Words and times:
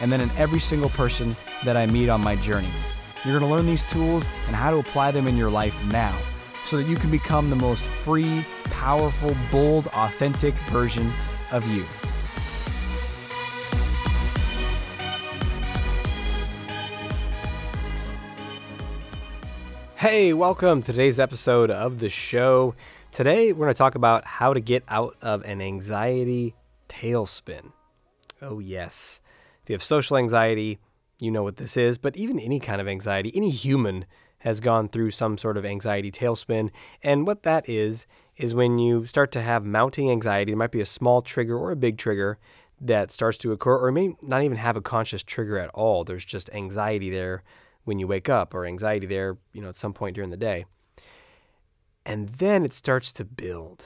and 0.00 0.12
then 0.12 0.20
in 0.20 0.30
every 0.36 0.60
single 0.60 0.90
person 0.90 1.36
that 1.64 1.76
I 1.76 1.86
meet 1.86 2.08
on 2.08 2.20
my 2.20 2.36
journey. 2.36 2.70
You're 3.24 3.38
going 3.38 3.50
to 3.50 3.56
learn 3.56 3.66
these 3.66 3.84
tools 3.84 4.28
and 4.46 4.54
how 4.54 4.70
to 4.70 4.78
apply 4.78 5.10
them 5.10 5.26
in 5.26 5.36
your 5.36 5.50
life 5.50 5.82
now 5.86 6.16
so 6.64 6.76
that 6.76 6.86
you 6.86 6.96
can 6.96 7.10
become 7.10 7.50
the 7.50 7.56
most 7.56 7.84
free, 7.84 8.44
powerful, 8.64 9.36
bold, 9.50 9.88
authentic 9.88 10.54
version 10.70 11.12
of 11.50 11.66
you. 11.68 11.84
Hey, 19.96 20.32
welcome 20.32 20.80
to 20.82 20.92
today's 20.92 21.18
episode 21.18 21.72
of 21.72 21.98
the 21.98 22.08
show. 22.08 22.76
Today, 23.10 23.52
we're 23.52 23.66
going 23.66 23.74
to 23.74 23.78
talk 23.78 23.96
about 23.96 24.24
how 24.24 24.54
to 24.54 24.60
get 24.60 24.84
out 24.86 25.16
of 25.20 25.42
an 25.42 25.60
anxiety 25.60 26.54
tailspin. 26.88 27.72
Oh, 28.40 28.60
yes. 28.60 29.18
If 29.68 29.72
you 29.72 29.74
have 29.74 29.82
social 29.82 30.16
anxiety, 30.16 30.78
you 31.20 31.30
know 31.30 31.42
what 31.42 31.58
this 31.58 31.76
is, 31.76 31.98
but 31.98 32.16
even 32.16 32.40
any 32.40 32.58
kind 32.58 32.80
of 32.80 32.88
anxiety, 32.88 33.30
any 33.34 33.50
human 33.50 34.06
has 34.38 34.60
gone 34.60 34.88
through 34.88 35.10
some 35.10 35.36
sort 35.36 35.58
of 35.58 35.66
anxiety 35.66 36.10
tailspin. 36.10 36.70
And 37.02 37.26
what 37.26 37.42
that 37.42 37.68
is, 37.68 38.06
is 38.38 38.54
when 38.54 38.78
you 38.78 39.04
start 39.04 39.30
to 39.32 39.42
have 39.42 39.66
mounting 39.66 40.10
anxiety, 40.10 40.52
it 40.52 40.56
might 40.56 40.70
be 40.70 40.80
a 40.80 40.86
small 40.86 41.20
trigger 41.20 41.58
or 41.58 41.70
a 41.70 41.76
big 41.76 41.98
trigger 41.98 42.38
that 42.80 43.10
starts 43.10 43.36
to 43.36 43.52
occur, 43.52 43.76
or 43.76 43.92
may 43.92 44.14
not 44.22 44.42
even 44.42 44.56
have 44.56 44.74
a 44.74 44.80
conscious 44.80 45.22
trigger 45.22 45.58
at 45.58 45.68
all. 45.74 46.02
There's 46.02 46.24
just 46.24 46.48
anxiety 46.54 47.10
there 47.10 47.42
when 47.84 47.98
you 47.98 48.06
wake 48.06 48.30
up, 48.30 48.54
or 48.54 48.64
anxiety 48.64 49.06
there, 49.06 49.36
you 49.52 49.60
know, 49.60 49.68
at 49.68 49.76
some 49.76 49.92
point 49.92 50.14
during 50.14 50.30
the 50.30 50.38
day. 50.38 50.64
And 52.06 52.30
then 52.30 52.64
it 52.64 52.72
starts 52.72 53.12
to 53.12 53.24
build, 53.26 53.84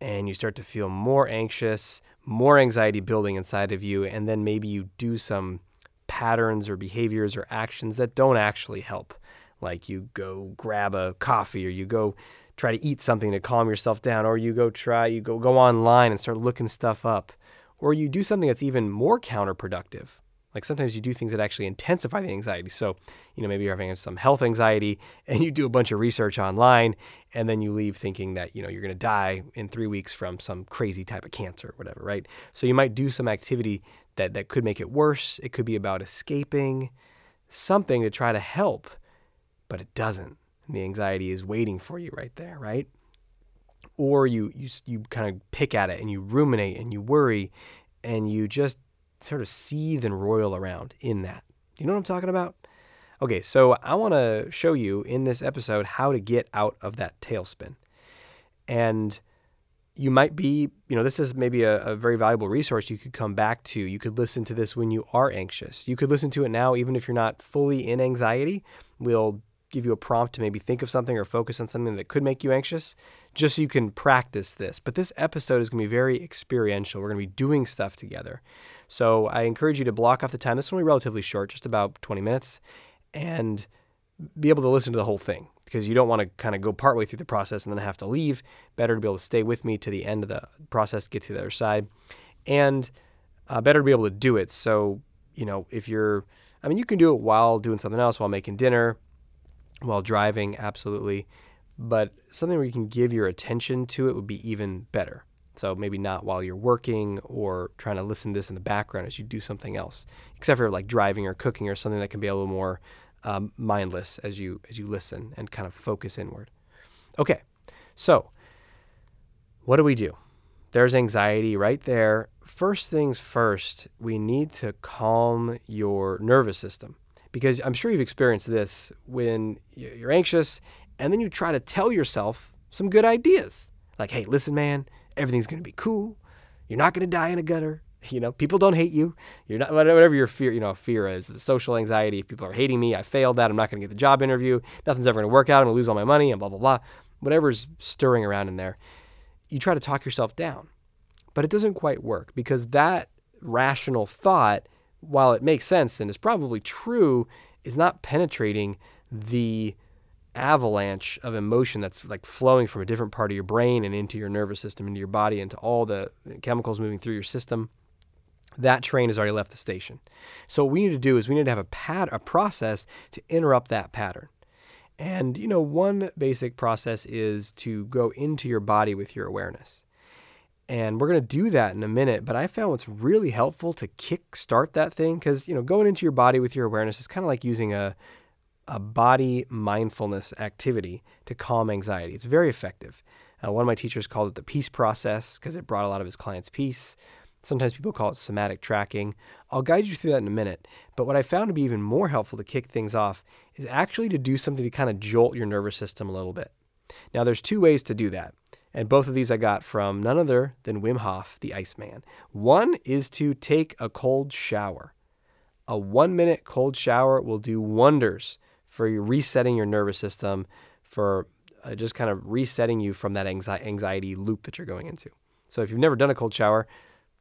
and 0.00 0.28
you 0.28 0.34
start 0.34 0.54
to 0.54 0.62
feel 0.62 0.88
more 0.88 1.28
anxious, 1.28 2.00
more 2.24 2.58
anxiety 2.58 3.00
building 3.00 3.36
inside 3.36 3.72
of 3.72 3.82
you, 3.82 4.04
and 4.04 4.28
then 4.28 4.44
maybe 4.44 4.68
you 4.68 4.88
do 4.98 5.18
some 5.18 5.60
patterns 6.06 6.68
or 6.68 6.76
behaviors 6.76 7.36
or 7.36 7.46
actions 7.50 7.96
that 7.96 8.14
don't 8.14 8.36
actually 8.36 8.80
help. 8.80 9.14
Like 9.60 9.88
you 9.88 10.08
go 10.14 10.52
grab 10.56 10.94
a 10.94 11.14
coffee 11.14 11.66
or 11.66 11.70
you 11.70 11.86
go 11.86 12.14
try 12.56 12.76
to 12.76 12.84
eat 12.84 13.02
something 13.02 13.32
to 13.32 13.40
calm 13.40 13.68
yourself 13.68 14.02
down 14.02 14.26
or 14.26 14.36
you 14.36 14.52
go 14.52 14.70
try 14.70 15.06
you 15.06 15.20
go 15.20 15.38
go 15.38 15.58
online 15.58 16.12
and 16.12 16.20
start 16.20 16.36
looking 16.36 16.68
stuff 16.68 17.04
up 17.04 17.32
or 17.78 17.92
you 17.92 18.08
do 18.08 18.22
something 18.22 18.46
that's 18.46 18.62
even 18.62 18.90
more 18.90 19.18
counterproductive. 19.18 20.18
Like 20.54 20.64
sometimes 20.64 20.94
you 20.94 21.00
do 21.00 21.12
things 21.12 21.32
that 21.32 21.40
actually 21.40 21.66
intensify 21.66 22.20
the 22.20 22.28
anxiety. 22.28 22.68
So, 22.68 22.96
you 23.34 23.42
know, 23.42 23.48
maybe 23.48 23.64
you're 23.64 23.74
having 23.74 23.94
some 23.96 24.16
health 24.16 24.40
anxiety 24.40 24.98
and 25.26 25.42
you 25.42 25.50
do 25.50 25.66
a 25.66 25.68
bunch 25.68 25.90
of 25.92 25.98
research 25.98 26.38
online 26.38 26.94
and 27.32 27.48
then 27.48 27.60
you 27.60 27.72
leave 27.72 27.96
thinking 27.96 28.34
that, 28.34 28.54
you 28.54 28.62
know, 28.62 28.68
you're 28.68 28.82
going 28.82 28.92
to 28.92 28.98
die 28.98 29.42
in 29.54 29.68
3 29.68 29.86
weeks 29.86 30.12
from 30.12 30.38
some 30.38 30.64
crazy 30.64 31.04
type 31.04 31.24
of 31.24 31.32
cancer 31.32 31.68
or 31.68 31.74
whatever, 31.76 32.00
right? 32.04 32.26
So 32.52 32.66
you 32.66 32.74
might 32.74 32.94
do 32.94 33.10
some 33.10 33.26
activity 33.26 33.82
that, 34.16 34.34
that 34.34 34.48
could 34.48 34.64
make 34.64 34.80
it 34.80 34.90
worse. 34.90 35.40
It 35.42 35.52
could 35.52 35.64
be 35.64 35.76
about 35.76 36.02
escaping 36.02 36.90
something 37.48 38.02
to 38.02 38.10
try 38.10 38.32
to 38.32 38.40
help, 38.40 38.90
but 39.68 39.80
it 39.80 39.92
doesn't. 39.94 40.36
And 40.66 40.76
the 40.76 40.84
anxiety 40.84 41.30
is 41.30 41.44
waiting 41.44 41.78
for 41.78 41.98
you 41.98 42.10
right 42.12 42.34
there, 42.36 42.58
right? 42.58 42.88
Or 43.96 44.26
you, 44.26 44.50
you, 44.54 44.68
you 44.84 45.00
kind 45.10 45.28
of 45.28 45.50
pick 45.50 45.74
at 45.74 45.90
it 45.90 46.00
and 46.00 46.10
you 46.10 46.20
ruminate 46.20 46.78
and 46.78 46.92
you 46.92 47.00
worry 47.00 47.52
and 48.02 48.30
you 48.30 48.48
just 48.48 48.78
sort 49.24 49.40
of 49.40 49.48
seethe 49.48 50.04
and 50.04 50.20
roil 50.22 50.54
around 50.54 50.94
in 51.00 51.22
that. 51.22 51.44
You 51.78 51.86
know 51.86 51.92
what 51.92 51.98
I'm 51.98 52.04
talking 52.04 52.28
about? 52.28 52.54
Okay, 53.22 53.42
so 53.42 53.76
I 53.82 53.94
want 53.94 54.12
to 54.12 54.48
show 54.50 54.72
you 54.72 55.02
in 55.02 55.24
this 55.24 55.40
episode 55.40 55.86
how 55.86 56.12
to 56.12 56.20
get 56.20 56.48
out 56.52 56.76
of 56.82 56.96
that 56.96 57.20
tailspin. 57.20 57.76
And 58.68 59.18
you 59.96 60.10
might 60.10 60.34
be, 60.34 60.70
you 60.88 60.96
know, 60.96 61.02
this 61.02 61.20
is 61.20 61.34
maybe 61.34 61.62
a, 61.62 61.80
a, 61.82 61.96
very 61.96 62.16
valuable 62.16 62.48
resource 62.48 62.90
you 62.90 62.98
could 62.98 63.12
come 63.12 63.34
back 63.34 63.62
to. 63.62 63.80
You 63.80 63.98
could 63.98 64.18
listen 64.18 64.44
to 64.46 64.54
this 64.54 64.74
when 64.74 64.90
you 64.90 65.06
are 65.12 65.30
anxious. 65.30 65.86
You 65.86 65.94
could 65.94 66.10
listen 66.10 66.30
to 66.32 66.44
it 66.44 66.48
now, 66.48 66.74
even 66.74 66.96
if 66.96 67.06
you're 67.06 67.14
not 67.14 67.40
fully 67.40 67.86
in 67.86 68.00
anxiety. 68.00 68.64
We'll 68.98 69.40
give 69.70 69.84
you 69.84 69.92
a 69.92 69.96
prompt 69.96 70.34
to 70.34 70.40
maybe 70.40 70.58
think 70.58 70.82
of 70.82 70.90
something 70.90 71.16
or 71.16 71.24
focus 71.24 71.60
on 71.60 71.68
something 71.68 71.96
that 71.96 72.08
could 72.08 72.22
make 72.22 72.42
you 72.42 72.52
anxious, 72.52 72.96
just 73.34 73.56
so 73.56 73.62
you 73.62 73.68
can 73.68 73.90
practice 73.90 74.52
this. 74.52 74.80
But 74.80 74.94
this 74.96 75.12
episode 75.16 75.62
is 75.62 75.70
going 75.70 75.82
to 75.82 75.88
be 75.88 75.96
very 75.96 76.22
experiential. 76.22 77.00
We're 77.00 77.08
going 77.08 77.22
to 77.22 77.28
be 77.28 77.34
doing 77.34 77.64
stuff 77.66 77.96
together. 77.96 78.42
So 78.88 79.26
I 79.26 79.42
encourage 79.42 79.78
you 79.78 79.84
to 79.84 79.92
block 79.92 80.22
off 80.22 80.32
the 80.32 80.38
time. 80.38 80.56
This 80.56 80.70
will 80.70 80.78
be 80.78 80.84
relatively 80.84 81.22
short, 81.22 81.50
just 81.50 81.66
about 81.66 82.00
20 82.02 82.20
minutes, 82.20 82.60
and 83.12 83.66
be 84.38 84.48
able 84.48 84.62
to 84.62 84.68
listen 84.68 84.92
to 84.92 84.96
the 84.96 85.04
whole 85.04 85.18
thing 85.18 85.48
because 85.64 85.88
you 85.88 85.94
don't 85.94 86.08
want 86.08 86.20
to 86.20 86.26
kind 86.36 86.54
of 86.54 86.60
go 86.60 86.72
partway 86.72 87.04
through 87.04 87.16
the 87.16 87.24
process 87.24 87.66
and 87.66 87.76
then 87.76 87.84
have 87.84 87.96
to 87.98 88.06
leave. 88.06 88.42
Better 88.76 88.94
to 88.94 89.00
be 89.00 89.08
able 89.08 89.16
to 89.16 89.22
stay 89.22 89.42
with 89.42 89.64
me 89.64 89.78
to 89.78 89.90
the 89.90 90.04
end 90.04 90.22
of 90.22 90.28
the 90.28 90.42
process, 90.70 91.08
get 91.08 91.22
to 91.24 91.32
the 91.32 91.40
other 91.40 91.50
side, 91.50 91.86
and 92.46 92.90
uh, 93.48 93.60
better 93.60 93.80
to 93.80 93.84
be 93.84 93.90
able 93.90 94.04
to 94.04 94.10
do 94.10 94.36
it. 94.36 94.50
So, 94.50 95.00
you 95.34 95.44
know, 95.44 95.66
if 95.70 95.88
you're, 95.88 96.24
I 96.62 96.68
mean, 96.68 96.78
you 96.78 96.84
can 96.84 96.98
do 96.98 97.12
it 97.14 97.20
while 97.20 97.58
doing 97.58 97.78
something 97.78 98.00
else, 98.00 98.20
while 98.20 98.28
making 98.28 98.56
dinner, 98.56 98.96
while 99.82 100.02
driving, 100.02 100.56
absolutely. 100.56 101.26
But 101.78 102.12
something 102.30 102.56
where 102.56 102.66
you 102.66 102.72
can 102.72 102.86
give 102.86 103.12
your 103.12 103.26
attention 103.26 103.86
to 103.86 104.08
it 104.08 104.14
would 104.14 104.26
be 104.26 104.48
even 104.48 104.86
better. 104.92 105.24
So 105.56 105.74
maybe 105.74 105.98
not 105.98 106.24
while 106.24 106.42
you're 106.42 106.56
working 106.56 107.20
or 107.20 107.70
trying 107.78 107.96
to 107.96 108.02
listen 108.02 108.32
to 108.32 108.38
this 108.38 108.48
in 108.48 108.54
the 108.54 108.60
background 108.60 109.06
as 109.06 109.18
you 109.18 109.24
do 109.24 109.40
something 109.40 109.76
else, 109.76 110.06
except 110.36 110.58
for 110.58 110.70
like 110.70 110.86
driving 110.86 111.26
or 111.26 111.34
cooking 111.34 111.68
or 111.68 111.76
something 111.76 112.00
that 112.00 112.08
can 112.08 112.20
be 112.20 112.26
a 112.26 112.34
little 112.34 112.48
more 112.48 112.80
um, 113.24 113.52
mindless 113.56 114.18
as 114.18 114.38
you 114.38 114.60
as 114.68 114.78
you 114.78 114.86
listen 114.86 115.32
and 115.36 115.50
kind 115.50 115.66
of 115.66 115.74
focus 115.74 116.18
inward. 116.18 116.50
Okay, 117.18 117.42
so 117.94 118.30
what 119.64 119.76
do 119.76 119.84
we 119.84 119.94
do? 119.94 120.16
There's 120.72 120.94
anxiety 120.94 121.56
right 121.56 121.80
there. 121.82 122.28
First 122.44 122.90
things 122.90 123.20
first, 123.20 123.86
we 123.98 124.18
need 124.18 124.52
to 124.54 124.74
calm 124.82 125.58
your 125.66 126.18
nervous 126.20 126.58
system 126.58 126.96
because 127.32 127.60
I'm 127.64 127.74
sure 127.74 127.90
you've 127.90 128.00
experienced 128.00 128.48
this 128.48 128.92
when 129.06 129.58
you're 129.74 130.12
anxious 130.12 130.60
and 130.98 131.12
then 131.12 131.20
you 131.20 131.28
try 131.28 131.52
to 131.52 131.60
tell 131.60 131.92
yourself 131.92 132.52
some 132.70 132.90
good 132.90 133.04
ideas. 133.04 133.70
Like, 133.98 134.10
hey, 134.10 134.24
listen, 134.24 134.54
man, 134.54 134.86
everything's 135.16 135.46
going 135.46 135.60
to 135.60 135.64
be 135.64 135.74
cool. 135.76 136.16
You're 136.68 136.78
not 136.78 136.94
going 136.94 137.08
to 137.08 137.16
die 137.16 137.28
in 137.28 137.38
a 137.38 137.42
gutter. 137.42 137.82
You 138.10 138.20
know, 138.20 138.32
people 138.32 138.58
don't 138.58 138.74
hate 138.74 138.92
you. 138.92 139.16
You're 139.48 139.58
not 139.58 139.72
whatever 139.72 140.14
your 140.14 140.26
fear, 140.26 140.52
you 140.52 140.60
know, 140.60 140.74
fear 140.74 141.08
is, 141.08 141.30
social 141.38 141.74
anxiety. 141.74 142.18
If 142.18 142.28
people 142.28 142.46
are 142.46 142.52
hating 142.52 142.78
me, 142.78 142.94
I 142.94 143.02
failed 143.02 143.36
that. 143.36 143.50
I'm 143.50 143.56
not 143.56 143.70
going 143.70 143.80
to 143.80 143.84
get 143.86 143.88
the 143.88 143.98
job 143.98 144.20
interview. 144.20 144.60
Nothing's 144.86 145.06
ever 145.06 145.22
going 145.22 145.30
to 145.30 145.32
work 145.32 145.48
out. 145.48 145.60
I'm 145.60 145.68
going 145.68 145.72
to 145.72 145.76
lose 145.76 145.88
all 145.88 145.94
my 145.94 146.04
money 146.04 146.30
and 146.30 146.38
blah 146.38 146.50
blah 146.50 146.58
blah. 146.58 146.78
Whatever's 147.20 147.66
stirring 147.78 148.22
around 148.22 148.48
in 148.48 148.56
there, 148.56 148.76
you 149.48 149.58
try 149.58 149.72
to 149.72 149.80
talk 149.80 150.04
yourself 150.04 150.36
down, 150.36 150.68
but 151.32 151.46
it 151.46 151.50
doesn't 151.50 151.72
quite 151.72 152.04
work 152.04 152.34
because 152.34 152.66
that 152.68 153.08
rational 153.40 154.04
thought, 154.04 154.68
while 155.00 155.32
it 155.32 155.42
makes 155.42 155.66
sense 155.66 155.98
and 155.98 156.10
is 156.10 156.18
probably 156.18 156.60
true, 156.60 157.26
is 157.64 157.78
not 157.78 158.02
penetrating 158.02 158.76
the 159.10 159.74
avalanche 160.34 161.18
of 161.22 161.34
emotion 161.34 161.80
that's 161.80 162.04
like 162.04 162.26
flowing 162.26 162.66
from 162.66 162.82
a 162.82 162.84
different 162.84 163.12
part 163.12 163.30
of 163.30 163.34
your 163.34 163.44
brain 163.44 163.84
and 163.84 163.94
into 163.94 164.18
your 164.18 164.28
nervous 164.28 164.60
system, 164.60 164.86
into 164.86 164.98
your 164.98 165.06
body, 165.06 165.40
into 165.40 165.56
all 165.58 165.86
the 165.86 166.10
chemicals 166.42 166.80
moving 166.80 166.98
through 166.98 167.14
your 167.14 167.22
system 167.22 167.70
that 168.58 168.82
train 168.82 169.08
has 169.08 169.18
already 169.18 169.32
left 169.32 169.50
the 169.50 169.56
station. 169.56 170.00
So 170.46 170.64
what 170.64 170.72
we 170.72 170.82
need 170.86 170.92
to 170.92 170.98
do 170.98 171.16
is 171.16 171.28
we 171.28 171.34
need 171.34 171.44
to 171.44 171.50
have 171.50 171.58
a 171.58 171.64
pat 171.64 172.08
a 172.12 172.18
process 172.18 172.86
to 173.12 173.22
interrupt 173.28 173.68
that 173.68 173.92
pattern. 173.92 174.28
And 174.98 175.36
you 175.36 175.48
know, 175.48 175.60
one 175.60 176.10
basic 176.16 176.56
process 176.56 177.04
is 177.06 177.52
to 177.52 177.86
go 177.86 178.10
into 178.10 178.48
your 178.48 178.60
body 178.60 178.94
with 178.94 179.16
your 179.16 179.26
awareness. 179.26 179.84
And 180.66 180.98
we're 180.98 181.08
going 181.08 181.20
to 181.20 181.26
do 181.26 181.50
that 181.50 181.74
in 181.74 181.82
a 181.82 181.88
minute, 181.88 182.24
but 182.24 182.36
I 182.36 182.46
found 182.46 182.70
what's 182.70 182.88
really 182.88 183.30
helpful 183.30 183.74
to 183.74 183.86
kick 183.86 184.34
start 184.34 184.72
that 184.72 184.94
thing 184.94 185.20
cuz 185.20 185.46
you 185.46 185.54
know, 185.54 185.62
going 185.62 185.86
into 185.86 186.06
your 186.06 186.12
body 186.12 186.40
with 186.40 186.56
your 186.56 186.66
awareness 186.66 187.00
is 187.00 187.06
kind 187.06 187.24
of 187.24 187.28
like 187.28 187.44
using 187.44 187.74
a 187.74 187.96
a 188.66 188.78
body 188.78 189.44
mindfulness 189.48 190.32
activity 190.38 191.02
to 191.26 191.34
calm 191.34 191.70
anxiety. 191.70 192.14
It's 192.14 192.24
very 192.24 192.48
effective. 192.48 193.02
Uh, 193.44 193.52
one 193.52 193.62
of 193.62 193.66
my 193.66 193.74
teachers 193.74 194.06
called 194.06 194.28
it 194.28 194.34
the 194.34 194.42
peace 194.42 194.68
process 194.68 195.38
because 195.38 195.56
it 195.56 195.66
brought 195.66 195.84
a 195.84 195.88
lot 195.88 196.00
of 196.00 196.06
his 196.06 196.16
clients 196.16 196.48
peace. 196.48 196.96
Sometimes 197.42 197.74
people 197.74 197.92
call 197.92 198.10
it 198.10 198.16
somatic 198.16 198.62
tracking. 198.62 199.14
I'll 199.50 199.60
guide 199.60 199.86
you 199.86 199.94
through 199.94 200.12
that 200.12 200.18
in 200.18 200.26
a 200.26 200.30
minute. 200.30 200.66
But 200.96 201.04
what 201.04 201.16
I 201.16 201.22
found 201.22 201.48
to 201.48 201.54
be 201.54 201.62
even 201.62 201.82
more 201.82 202.08
helpful 202.08 202.38
to 202.38 202.44
kick 202.44 202.68
things 202.68 202.94
off 202.94 203.22
is 203.56 203.66
actually 203.68 204.08
to 204.10 204.18
do 204.18 204.38
something 204.38 204.64
to 204.64 204.70
kind 204.70 204.88
of 204.88 204.98
jolt 204.98 205.36
your 205.36 205.46
nervous 205.46 205.76
system 205.76 206.08
a 206.08 206.12
little 206.12 206.32
bit. 206.32 206.52
Now, 207.12 207.22
there's 207.22 207.42
two 207.42 207.60
ways 207.60 207.82
to 207.84 207.94
do 207.94 208.08
that. 208.10 208.34
And 208.72 208.88
both 208.88 209.08
of 209.08 209.14
these 209.14 209.30
I 209.30 209.36
got 209.36 209.62
from 209.62 210.02
none 210.02 210.18
other 210.18 210.56
than 210.64 210.82
Wim 210.82 210.98
Hof, 210.98 211.38
the 211.40 211.54
Iceman. 211.54 212.02
One 212.32 212.76
is 212.84 213.08
to 213.10 213.34
take 213.34 213.76
a 213.78 213.88
cold 213.88 214.32
shower. 214.32 214.94
A 215.68 215.78
one 215.78 216.16
minute 216.16 216.44
cold 216.44 216.76
shower 216.76 217.20
will 217.20 217.38
do 217.38 217.60
wonders 217.60 218.38
for 218.74 218.86
resetting 218.86 219.54
your 219.54 219.66
nervous 219.66 219.96
system, 219.96 220.48
for 220.82 221.28
uh, 221.62 221.76
just 221.76 221.94
kind 221.94 222.10
of 222.10 222.28
resetting 222.28 222.80
you 222.80 222.92
from 222.92 223.12
that 223.12 223.24
anxiety 223.24 224.16
loop 224.16 224.42
that 224.42 224.58
you're 224.58 224.66
going 224.66 224.88
into. 224.88 225.10
So 225.46 225.62
if 225.62 225.70
you've 225.70 225.78
never 225.78 225.94
done 225.94 226.10
a 226.10 226.14
cold 226.14 226.34
shower, 226.34 226.66